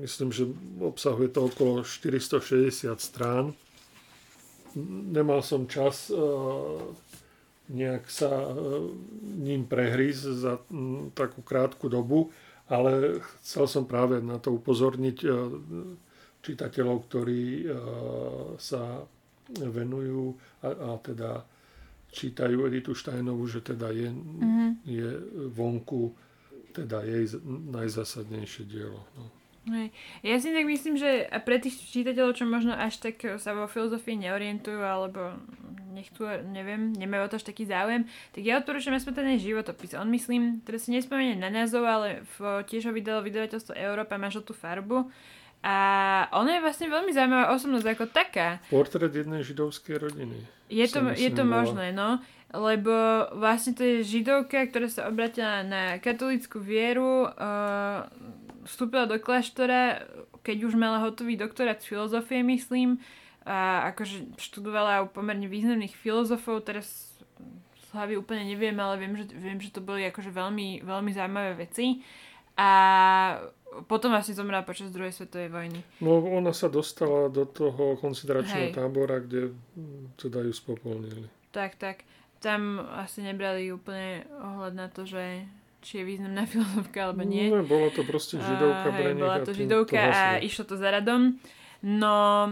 myslím, 0.00 0.30
že 0.32 0.48
obsahuje 0.78 1.28
to 1.34 1.50
okolo 1.50 1.82
460 1.84 2.94
strán. 2.96 3.52
Nemal 5.12 5.44
som 5.44 5.68
čas 5.68 6.08
nejak 7.68 8.08
sa 8.08 8.56
ním 9.20 9.68
prehrísť 9.68 10.22
za 10.32 10.56
takú 11.12 11.44
krátku 11.44 11.92
dobu, 11.92 12.32
ale 12.72 13.20
chcel 13.42 13.68
som 13.68 13.84
práve 13.84 14.22
na 14.24 14.40
to 14.40 14.56
upozorniť 14.56 15.18
čitateľov, 16.40 16.96
ktorí 17.10 17.68
sa 18.56 19.04
venujú 19.60 20.36
a, 20.64 20.68
a 20.72 20.88
teda 21.02 21.44
čítajú 22.12 22.68
Editu 22.68 22.92
Štajnovú, 22.92 23.48
že 23.48 23.64
teda 23.64 23.88
je, 23.92 24.12
mm-hmm. 24.12 24.70
je 24.84 25.08
vonku 25.48 26.12
teda 26.72 27.04
jej 27.04 27.40
najzásadnejšie 27.72 28.64
dielo. 28.68 29.04
No. 29.16 29.28
Hej. 29.62 29.94
Ja 30.26 30.36
si 30.42 30.50
tak 30.50 30.66
myslím, 30.66 30.98
že 30.98 31.30
pre 31.46 31.62
tých 31.62 31.78
čítateľov, 31.78 32.34
čo 32.34 32.50
možno 32.50 32.74
až 32.74 32.98
tak 32.98 33.22
sa 33.38 33.54
vo 33.54 33.70
filozofii 33.70 34.18
neorientujú, 34.18 34.82
alebo 34.82 35.38
nechcú, 35.94 36.26
neviem, 36.50 36.90
nemajú 36.90 37.22
o 37.22 37.30
to 37.30 37.38
až 37.38 37.46
taký 37.46 37.68
záujem, 37.68 38.02
tak 38.34 38.42
ja 38.42 38.58
odporúčam 38.58 38.96
aspoň 38.96 39.12
ten 39.22 39.38
životopis. 39.38 39.94
On 39.94 40.08
myslím, 40.10 40.64
teraz 40.66 40.88
si 40.88 40.90
nespomeniem 40.90 41.38
na 41.38 41.52
názov, 41.52 41.86
ale 41.86 42.26
v, 42.40 42.66
tiež 42.66 42.90
ho 42.90 42.92
vydalo 42.96 43.22
vydavateľstvo 43.22 43.78
Európa, 43.78 44.18
má 44.18 44.32
žltú 44.32 44.50
farbu. 44.50 45.06
A 45.62 45.74
ona 46.34 46.58
je 46.58 46.64
vlastne 46.66 46.90
veľmi 46.90 47.14
zaujímavá 47.14 47.54
osobnosť 47.54 47.86
ako 47.86 48.04
taká. 48.10 48.58
Portrét 48.66 49.14
jednej 49.14 49.46
židovskej 49.46 49.94
rodiny. 49.94 50.42
Je 50.66 50.86
to, 50.90 51.14
je 51.14 51.30
to 51.30 51.46
možné, 51.46 51.94
no 51.94 52.18
lebo 52.52 52.92
vlastne 53.32 53.72
to 53.72 53.80
je 53.80 54.04
židovka, 54.04 54.68
ktorá 54.68 54.84
sa 54.84 55.08
obratila 55.08 55.64
na 55.64 55.96
katolickú 55.96 56.60
vieru, 56.60 57.24
uh, 57.24 58.04
vstúpila 58.68 59.08
do 59.08 59.16
kláštora, 59.16 60.04
keď 60.44 60.68
už 60.68 60.76
mala 60.76 61.00
hotový 61.00 61.40
doktorát 61.40 61.80
z 61.80 61.96
filozofie, 61.96 62.44
myslím, 62.44 63.00
a 63.42 63.90
akože 63.90 64.38
študovala 64.38 65.02
u 65.02 65.08
pomerne 65.10 65.48
významných 65.50 65.96
filozofov, 65.98 66.62
teraz 66.62 67.16
z 67.74 67.86
hlavy 67.96 68.20
úplne 68.20 68.46
neviem, 68.46 68.76
ale 68.78 69.00
viem, 69.00 69.16
že, 69.18 69.24
viem, 69.34 69.58
že 69.58 69.74
to 69.74 69.82
boli 69.82 70.06
akože 70.06 70.30
veľmi, 70.30 70.84
veľmi 70.84 71.10
zaujímavé 71.10 71.52
veci. 71.58 72.04
A 72.54 72.70
potom 73.88 74.12
vlastne 74.12 74.36
zomrela 74.36 74.62
počas 74.62 74.92
druhej 74.92 75.12
svetovej 75.16 75.48
vojny. 75.48 75.80
No 76.04 76.20
ona 76.20 76.52
sa 76.52 76.68
dostala 76.68 77.32
do 77.32 77.48
toho 77.48 77.96
koncentračného 77.98 78.76
tábora, 78.76 79.24
kde 79.24 79.56
teda 80.20 80.44
ju 80.44 80.52
spopolnili. 80.52 81.26
Tak, 81.52 81.80
tak 81.80 82.04
tam 82.42 82.82
asi 82.98 83.24
nebrali 83.24 83.72
úplne 83.72 84.28
ohľad 84.42 84.74
na 84.76 84.86
to, 84.92 85.08
že 85.08 85.46
či 85.82 86.02
je 86.02 86.04
významná 86.04 86.44
filozofka 86.52 87.10
alebo 87.10 87.24
nie. 87.24 87.48
No, 87.48 87.64
bola 87.64 87.88
to 87.90 88.04
proste 88.04 88.38
židovka 88.38 88.88
uh, 88.88 88.96
hej, 88.96 89.14
bola 89.16 89.38
to 89.40 89.52
židovka 89.56 89.98
to 89.98 90.12
a 90.12 90.22
išlo 90.42 90.64
to 90.68 90.76
za 90.76 90.88
radom. 90.92 91.38
No, 91.82 92.48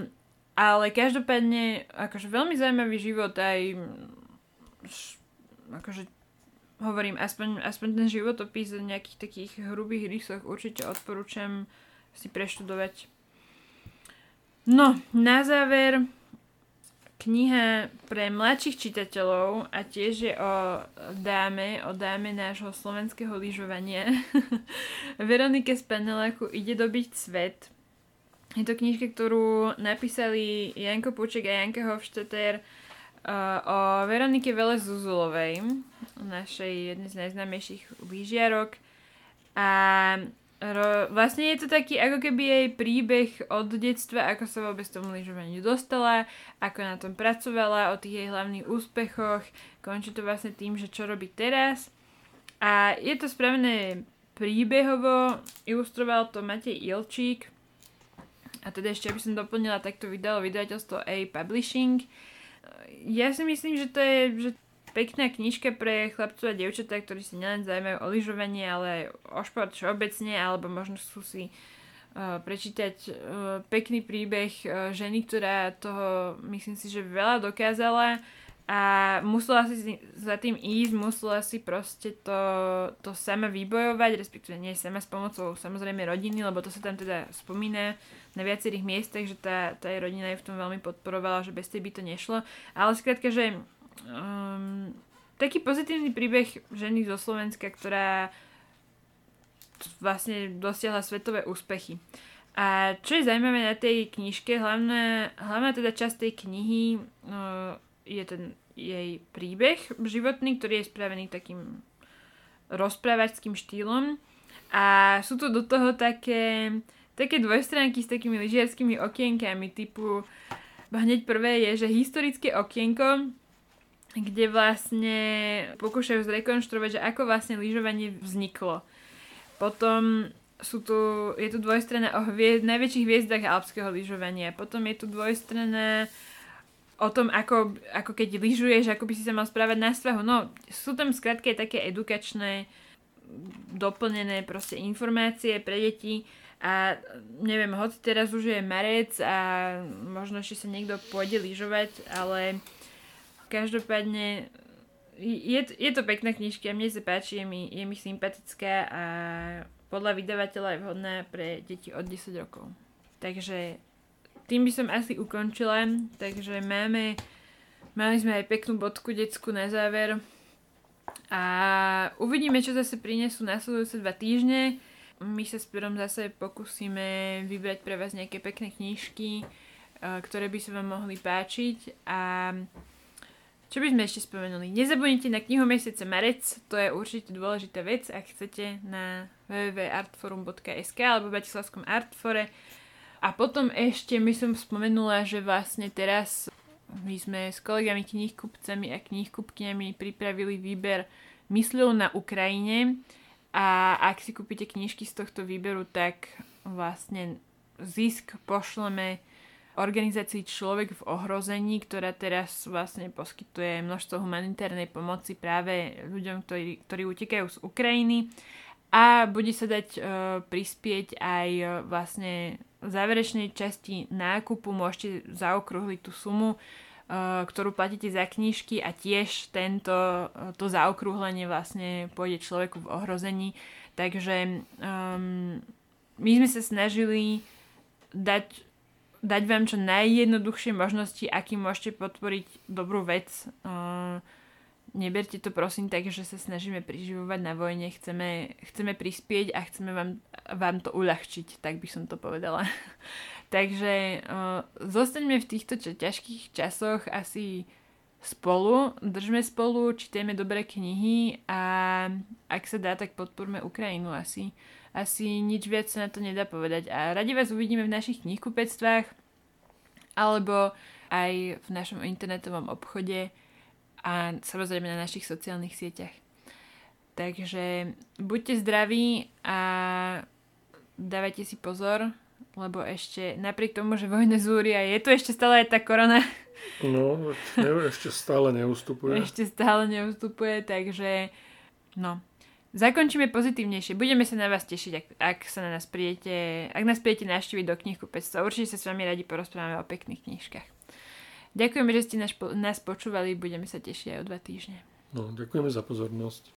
ale 0.58 0.84
každopádne, 0.90 1.86
akože 1.94 2.26
veľmi 2.26 2.54
zaujímavý 2.58 2.96
život 2.98 3.32
aj 3.38 3.78
akože 5.70 6.02
hovorím, 6.80 7.16
aspoň, 7.20 7.60
aspoň 7.62 7.88
ten 7.96 8.08
životopis 8.08 8.72
v 8.72 8.88
nejakých 8.96 9.18
takých 9.20 9.52
hrubých 9.72 10.08
rysoch 10.08 10.42
určite 10.44 10.84
odporúčam 10.88 11.68
si 12.16 12.26
preštudovať. 12.26 13.06
No, 14.68 15.00
na 15.12 15.44
záver 15.44 16.04
kniha 17.20 17.92
pre 18.08 18.32
mladších 18.32 18.80
čitateľov 18.80 19.68
a 19.68 19.78
tiež 19.84 20.14
je 20.24 20.34
o 20.36 20.80
dáme, 21.20 21.84
o 21.84 21.92
dáme 21.92 22.32
nášho 22.32 22.72
slovenského 22.72 23.36
lyžovania. 23.36 24.08
Veronike 25.20 25.76
Spaneláku 25.76 26.48
ide 26.48 26.72
dobiť 26.72 27.08
svet. 27.12 27.68
Je 28.56 28.64
to 28.64 28.74
knižka, 28.74 29.12
ktorú 29.12 29.78
napísali 29.78 30.72
Janko 30.74 31.12
Puček 31.12 31.46
a 31.46 31.62
Janka 31.62 31.86
Hofstetter 31.86 32.58
uh, 32.58 32.79
o 33.26 33.78
Veronike 34.08 34.52
Vele 34.56 34.80
Zuzulovej, 34.80 35.60
našej 36.20 36.96
jednej 36.96 37.08
z 37.08 37.16
najznámejších 37.20 37.82
lyžiarok. 38.08 38.76
A 39.56 39.68
Ro, 40.60 41.08
vlastne 41.08 41.48
je 41.56 41.64
to 41.64 41.72
taký 41.72 41.96
ako 41.96 42.20
keby 42.20 42.42
jej 42.44 42.66
príbeh 42.76 43.32
od 43.48 43.72
detstva, 43.80 44.28
ako 44.36 44.44
sa 44.44 44.60
vôbec 44.60 44.84
tomu 44.92 45.08
lyžovaniu 45.08 45.64
dostala, 45.64 46.28
ako 46.60 46.80
na 46.84 46.96
tom 47.00 47.16
pracovala, 47.16 47.96
o 47.96 48.00
tých 48.00 48.20
jej 48.20 48.28
hlavných 48.28 48.68
úspechoch. 48.68 49.40
Končí 49.80 50.12
to 50.12 50.20
vlastne 50.20 50.52
tým, 50.52 50.76
že 50.76 50.92
čo 50.92 51.08
robí 51.08 51.32
teraz. 51.32 51.88
A 52.60 52.92
je 53.00 53.16
to 53.16 53.24
spravené 53.24 54.04
príbehovo, 54.36 55.40
ilustroval 55.64 56.28
to 56.28 56.44
Matej 56.44 56.76
Ilčík. 56.76 57.48
A 58.60 58.68
teda 58.68 58.92
ešte, 58.92 59.08
aby 59.08 59.16
som 59.16 59.32
doplnila, 59.32 59.80
tak 59.80 59.96
to 59.96 60.12
vydalo 60.12 60.44
vydavateľstvo 60.44 61.08
A 61.08 61.24
Publishing. 61.24 62.04
Ja 63.06 63.32
si 63.32 63.42
myslím, 63.46 63.80
že 63.80 63.86
to 63.88 64.00
je, 64.00 64.18
že 64.36 64.50
pekná 64.92 65.30
knižka 65.30 65.74
pre 65.78 66.10
chlapcov 66.12 66.50
a 66.50 66.58
dievčatá, 66.58 66.98
ktorí 66.98 67.22
si 67.22 67.38
nielen 67.38 67.62
zaujímajú 67.62 67.96
o 68.02 68.06
lyžovanie, 68.10 68.66
ale 68.66 68.86
aj 68.86 69.02
o 69.30 69.40
šport 69.46 69.72
všeobecne, 69.72 70.34
alebo 70.34 70.66
možno 70.66 70.98
sú 70.98 71.22
si 71.22 71.48
uh, 71.48 72.42
prečítať 72.42 72.96
uh, 73.06 73.14
pekný 73.70 74.02
príbeh 74.02 74.52
uh, 74.66 74.90
ženy, 74.90 75.24
ktorá 75.24 75.72
toho, 75.78 76.36
myslím 76.50 76.74
si, 76.74 76.90
že 76.90 77.06
veľa 77.06 77.40
dokázala 77.40 78.18
a 78.70 79.18
musela 79.26 79.66
si 79.66 79.98
za 80.14 80.38
tým 80.38 80.54
ísť, 80.54 80.94
musela 80.94 81.42
si 81.42 81.58
proste 81.58 82.14
to, 82.22 82.38
to 83.02 83.10
sama 83.18 83.50
vybojovať, 83.50 84.14
respektíve 84.14 84.54
nie 84.62 84.78
sama 84.78 85.02
s 85.02 85.10
pomocou 85.10 85.58
samozrejme 85.58 86.06
rodiny, 86.06 86.46
lebo 86.46 86.62
to 86.62 86.70
sa 86.70 86.78
tam 86.78 86.94
teda 86.94 87.26
spomína 87.34 87.98
na 88.38 88.42
viacerých 88.46 88.86
miestach, 88.86 89.26
že 89.26 89.34
tá, 89.34 89.74
tá 89.74 89.90
jej 89.90 89.98
rodina 89.98 90.30
ju 90.30 90.38
v 90.38 90.46
tom 90.46 90.54
veľmi 90.54 90.78
podporovala, 90.86 91.42
že 91.42 91.50
bez 91.50 91.66
tej 91.66 91.82
by 91.82 91.90
to 91.90 92.02
nešlo. 92.06 92.46
Ale 92.78 92.94
skrátka, 92.94 93.34
že 93.34 93.58
um, 94.06 94.94
taký 95.34 95.58
pozitívny 95.58 96.14
príbeh 96.14 96.62
ženy 96.70 97.02
zo 97.10 97.18
Slovenska, 97.18 97.74
ktorá 97.74 98.30
vlastne 99.98 100.46
dosiahla 100.62 101.02
svetové 101.02 101.42
úspechy. 101.42 101.98
A 102.54 102.94
čo 103.02 103.18
je 103.18 103.26
zaujímavé 103.26 103.66
na 103.66 103.74
tej 103.74 104.14
knižke, 104.14 104.62
hlavná, 104.62 105.34
hlavná 105.42 105.74
teda 105.74 105.90
časť 105.90 106.22
tej 106.22 106.32
knihy 106.46 107.02
uh, 107.26 107.74
je 108.04 108.24
ten 108.24 108.42
jej 108.78 109.20
príbeh 109.34 109.78
životný, 110.00 110.56
ktorý 110.56 110.80
je 110.80 110.90
spravený 110.90 111.28
takým 111.28 111.84
rozprávačským 112.72 113.52
štýlom. 113.52 114.16
A 114.70 115.18
sú 115.26 115.34
tu 115.36 115.50
do 115.50 115.66
toho 115.66 115.92
také 115.98 116.72
také 117.18 117.36
dvojstránky 117.36 118.00
s 118.00 118.08
takými 118.08 118.40
lyžiarskými 118.40 118.96
okienkami 118.96 119.68
typu 119.76 120.24
hneď 120.98 121.22
prvé 121.22 121.62
je, 121.70 121.86
že 121.86 121.94
historické 121.94 122.50
okienko, 122.50 123.30
kde 124.18 124.50
vlastne 124.50 125.18
pokúšajú 125.78 126.26
zrekonštruovať, 126.26 126.98
že 126.98 127.04
ako 127.04 127.30
vlastne 127.30 127.62
lyžovanie 127.62 128.10
vzniklo. 128.18 128.82
Potom 129.62 130.34
sú 130.58 130.82
tu, 130.82 130.98
je 131.38 131.46
tu 131.46 131.62
dvojstranná 131.62 132.18
o 132.18 132.26
hviezd, 132.34 132.66
najväčších 132.66 133.06
hviezdach 133.06 133.44
alpského 133.46 133.88
lyžovania. 133.94 134.50
Potom 134.50 134.82
je 134.90 134.98
tu 134.98 135.06
dvojstranná 135.06 136.10
o 137.00 137.08
tom, 137.08 137.32
ako, 137.32 137.80
ako 137.96 138.12
keď 138.12 138.36
lyžuješ, 138.36 138.92
ako 138.92 139.08
by 139.08 139.12
si 139.16 139.24
sa 139.24 139.32
mal 139.32 139.48
správať 139.48 139.78
na 139.80 139.96
svahu. 139.96 140.20
No, 140.20 140.52
sú 140.68 140.92
tam 140.92 141.16
skratke 141.16 141.56
také 141.56 141.88
edukačné, 141.88 142.68
doplnené 143.72 144.44
proste 144.44 144.76
informácie 144.76 145.56
pre 145.62 145.80
deti 145.80 146.28
a 146.60 147.00
neviem, 147.40 147.72
hoď 147.72 147.96
teraz 148.04 148.36
už 148.36 148.52
je 148.52 148.60
marec 148.60 149.16
a 149.22 149.80
možno 149.88 150.44
ešte 150.44 150.66
sa 150.66 150.68
niekto 150.68 151.00
pôjde 151.08 151.40
lyžovať, 151.40 151.88
ale 152.12 152.60
každopádne 153.48 154.52
je, 155.20 155.60
je 155.72 155.90
to 155.92 156.02
pekná 156.04 156.36
knižka, 156.36 156.72
mne 156.76 156.92
sa 156.92 157.00
páči, 157.00 157.40
je 157.40 157.46
mi, 157.48 157.68
je 157.68 157.84
mi 157.84 157.96
sympatická 157.96 158.74
a 158.88 159.04
podľa 159.88 160.16
vydavateľa 160.16 160.68
je 160.76 160.82
vhodná 160.84 161.14
pre 161.28 161.64
deti 161.64 161.92
od 161.92 162.04
10 162.04 162.40
rokov. 162.40 162.68
Takže 163.20 163.80
tým 164.50 164.66
by 164.66 164.72
som 164.74 164.90
asi 164.90 165.14
ukončila. 165.14 165.86
Takže 166.18 166.58
máme, 166.66 167.14
mali 167.94 168.16
sme 168.18 168.42
aj 168.42 168.50
peknú 168.50 168.74
bodku 168.74 169.14
decku 169.14 169.54
na 169.54 169.70
záver. 169.70 170.18
A 171.30 171.44
uvidíme, 172.18 172.58
čo 172.58 172.74
zase 172.74 172.98
prinesú 172.98 173.46
nasledujúce 173.46 174.02
dva 174.02 174.10
týždne. 174.10 174.82
My 175.22 175.46
sa 175.46 175.62
s 175.62 175.70
Pirom 175.70 175.94
zase 175.94 176.34
pokúsime 176.34 177.40
vybrať 177.46 177.86
pre 177.86 177.94
vás 177.94 178.10
nejaké 178.10 178.42
pekné 178.42 178.74
knižky, 178.74 179.46
ktoré 180.02 180.50
by 180.50 180.58
sa 180.58 180.74
vám 180.74 180.98
mohli 180.98 181.14
páčiť. 181.14 182.02
A 182.10 182.50
čo 183.70 183.78
by 183.78 183.94
sme 183.94 184.02
ešte 184.02 184.26
spomenuli? 184.26 184.74
Nezabudnite 184.74 185.30
na 185.30 185.38
knihu 185.38 185.62
mesiace 185.62 186.02
Marec, 186.02 186.42
to 186.66 186.74
je 186.74 186.90
určite 186.90 187.30
dôležitá 187.30 187.86
vec, 187.86 188.10
ak 188.10 188.34
chcete 188.34 188.82
na 188.82 189.30
www.artforum.sk 189.46 190.98
alebo 190.98 191.30
v 191.30 191.38
Bratislavskom 191.38 191.86
Artfore. 191.86 192.50
A 193.20 193.36
potom 193.36 193.68
ešte 193.76 194.16
my 194.16 194.32
som 194.32 194.56
spomenula, 194.56 195.28
že 195.28 195.44
vlastne 195.44 195.92
teraz 195.92 196.48
my 197.04 197.16
sme 197.20 197.52
s 197.52 197.60
kolegami 197.60 198.02
knihkupcami 198.02 198.90
a 198.90 198.98
knihkupkňami 198.98 199.94
pripravili 199.94 200.56
výber 200.56 201.06
Myslil 201.50 201.90
na 201.92 202.08
Ukrajine. 202.14 203.02
A 203.50 203.98
ak 203.98 204.22
si 204.22 204.30
kúpite 204.30 204.64
knižky 204.70 205.02
z 205.02 205.20
tohto 205.20 205.42
výberu, 205.42 205.82
tak 205.82 206.30
vlastne 206.62 207.42
zisk 207.82 208.38
pošleme 208.46 209.18
organizácii 209.74 210.46
Človek 210.46 210.94
v 210.94 211.06
ohrození, 211.10 211.82
ktorá 211.82 212.14
teraz 212.14 212.68
vlastne 212.70 213.10
poskytuje 213.10 213.82
množstvo 213.82 214.22
humanitárnej 214.22 214.86
pomoci 214.86 215.34
práve 215.34 215.98
ľuďom, 216.06 216.46
ktorí, 216.46 216.86
ktorí 216.86 217.02
utekajú 217.06 217.46
z 217.50 217.58
Ukrajiny 217.66 218.30
a 218.90 219.26
bude 219.30 219.54
sa 219.54 219.70
dať 219.70 219.88
uh, 219.96 220.02
prispieť 220.50 221.18
aj 221.22 221.48
uh, 221.62 221.70
vlastne 221.86 222.58
záverečnej 222.82 223.54
časti 223.54 224.10
nákupu 224.10 224.74
môžete 224.74 225.30
zaokrúhliť 225.30 226.00
tú 226.02 226.10
sumu, 226.10 226.58
uh, 226.58 227.46
ktorú 227.46 227.70
platíte 227.70 228.10
za 228.10 228.26
knižky 228.26 228.82
a 228.82 228.90
tiež 228.90 229.54
tento, 229.54 229.94
uh, 229.94 230.50
to 230.58 230.66
zaokrúhlenie 230.66 231.46
vlastne 231.46 232.10
pôjde 232.18 232.42
človeku 232.42 232.82
v 232.82 232.90
ohrození. 232.90 233.48
Takže 233.94 234.66
um, 234.82 235.62
my 236.18 236.30
sme 236.42 236.48
sa 236.50 236.60
snažili 236.60 237.46
dať 238.10 238.70
dať 239.20 239.42
vám 239.44 239.68
čo 239.68 239.76
najjednoduchšie 239.76 240.72
možnosti, 240.72 241.28
aký 241.28 241.60
môžete 241.60 241.92
podporiť 242.00 242.46
dobrú 242.72 243.04
vec. 243.04 243.28
Uh, 243.60 244.24
neberte 244.94 245.38
to 245.38 245.50
prosím 245.50 245.88
tak, 245.88 246.08
že 246.08 246.26
sa 246.26 246.38
snažíme 246.38 246.82
priživovať 246.82 247.40
na 247.40 247.54
vojne, 247.54 247.90
chceme, 247.90 248.54
chceme 248.70 248.92
prispieť 248.94 249.54
a 249.54 249.64
chceme 249.66 249.90
vám, 249.94 250.10
vám 250.54 250.76
to 250.82 250.90
uľahčiť, 250.92 251.62
tak 251.62 251.78
by 251.78 251.88
som 251.88 252.06
to 252.10 252.18
povedala. 252.18 252.66
Takže 253.54 254.22
uh, 254.22 254.62
zostaňme 254.78 255.42
v 255.42 255.48
týchto 255.48 255.74
ťažkých 255.78 256.54
časoch 256.54 257.06
asi 257.10 257.66
spolu, 258.20 258.94
držme 259.00 259.40
spolu, 259.42 259.96
čítajme 259.96 260.36
dobré 260.36 260.62
knihy 260.62 261.40
a 261.48 261.62
ak 262.52 262.62
sa 262.68 262.76
dá, 262.76 262.92
tak 262.94 263.16
podporme 263.16 263.64
Ukrajinu 263.64 264.12
asi 264.12 264.52
asi 264.90 265.38
nič 265.38 265.70
viac 265.70 265.86
sa 265.86 266.06
na 266.06 266.08
to 266.10 266.18
nedá 266.18 266.42
povedať. 266.42 266.90
A 266.90 267.14
radi 267.14 267.34
vás 267.34 267.54
uvidíme 267.54 267.86
v 267.86 267.94
našich 267.94 268.26
knihkupectvách 268.26 269.06
alebo 270.18 270.74
aj 271.10 271.62
v 271.62 271.68
našom 271.70 272.02
internetovom 272.02 272.66
obchode 272.66 273.30
a 274.04 274.36
samozrejme 274.40 274.86
na 274.88 275.00
našich 275.00 275.28
sociálnych 275.28 275.76
sieťach. 275.76 276.12
Takže 277.18 277.92
buďte 278.16 278.64
zdraví 278.64 279.28
a 279.44 279.58
dávajte 280.96 281.44
si 281.44 281.56
pozor, 281.60 282.12
lebo 282.56 282.80
ešte 282.80 283.36
napriek 283.36 283.76
tomu, 283.76 284.00
že 284.00 284.08
vojna 284.08 284.40
zúria, 284.40 284.80
je 284.84 284.98
tu 285.04 285.08
ešte 285.12 285.36
stále 285.36 285.64
aj 285.64 285.76
tá 285.76 285.78
korona. 285.80 286.24
No, 286.84 287.32
ešte 287.88 288.12
stále 288.12 288.52
neustupuje. 288.52 289.20
Ešte 289.20 289.48
stále 289.48 289.88
neustupuje, 289.88 290.60
takže 290.60 291.32
no, 291.96 292.20
Zakončíme 292.70 293.26
pozitívnejšie. 293.34 293.98
Budeme 293.98 294.22
sa 294.22 294.38
na 294.38 294.46
vás 294.46 294.62
tešiť, 294.62 294.92
ak, 294.94 295.06
ak 295.18 295.38
sa 295.50 295.66
na 295.66 295.74
nás 295.74 295.90
príjete, 295.90 296.70
ak 296.70 296.86
nás 296.86 297.02
príjete 297.02 297.26
naštíviť 297.26 297.66
do 297.66 297.74
knihkupectva. 297.74 298.46
Určite 298.46 298.70
sa 298.70 298.78
s 298.78 298.86
vami 298.86 299.02
radi 299.02 299.26
porozprávame 299.26 299.82
o 299.82 299.88
pekných 299.88 300.22
knižkách. 300.22 300.79
Ďakujeme, 301.54 301.90
že 301.90 302.02
ste 302.06 302.16
nás, 302.54 302.78
počúvali. 302.78 303.34
Budeme 303.34 303.66
sa 303.66 303.82
tešiť 303.82 304.06
aj 304.14 304.18
o 304.22 304.26
dva 304.26 304.38
týždne. 304.38 304.78
No, 305.10 305.34
ďakujeme 305.34 305.70
za 305.70 305.82
pozornosť. 305.82 306.54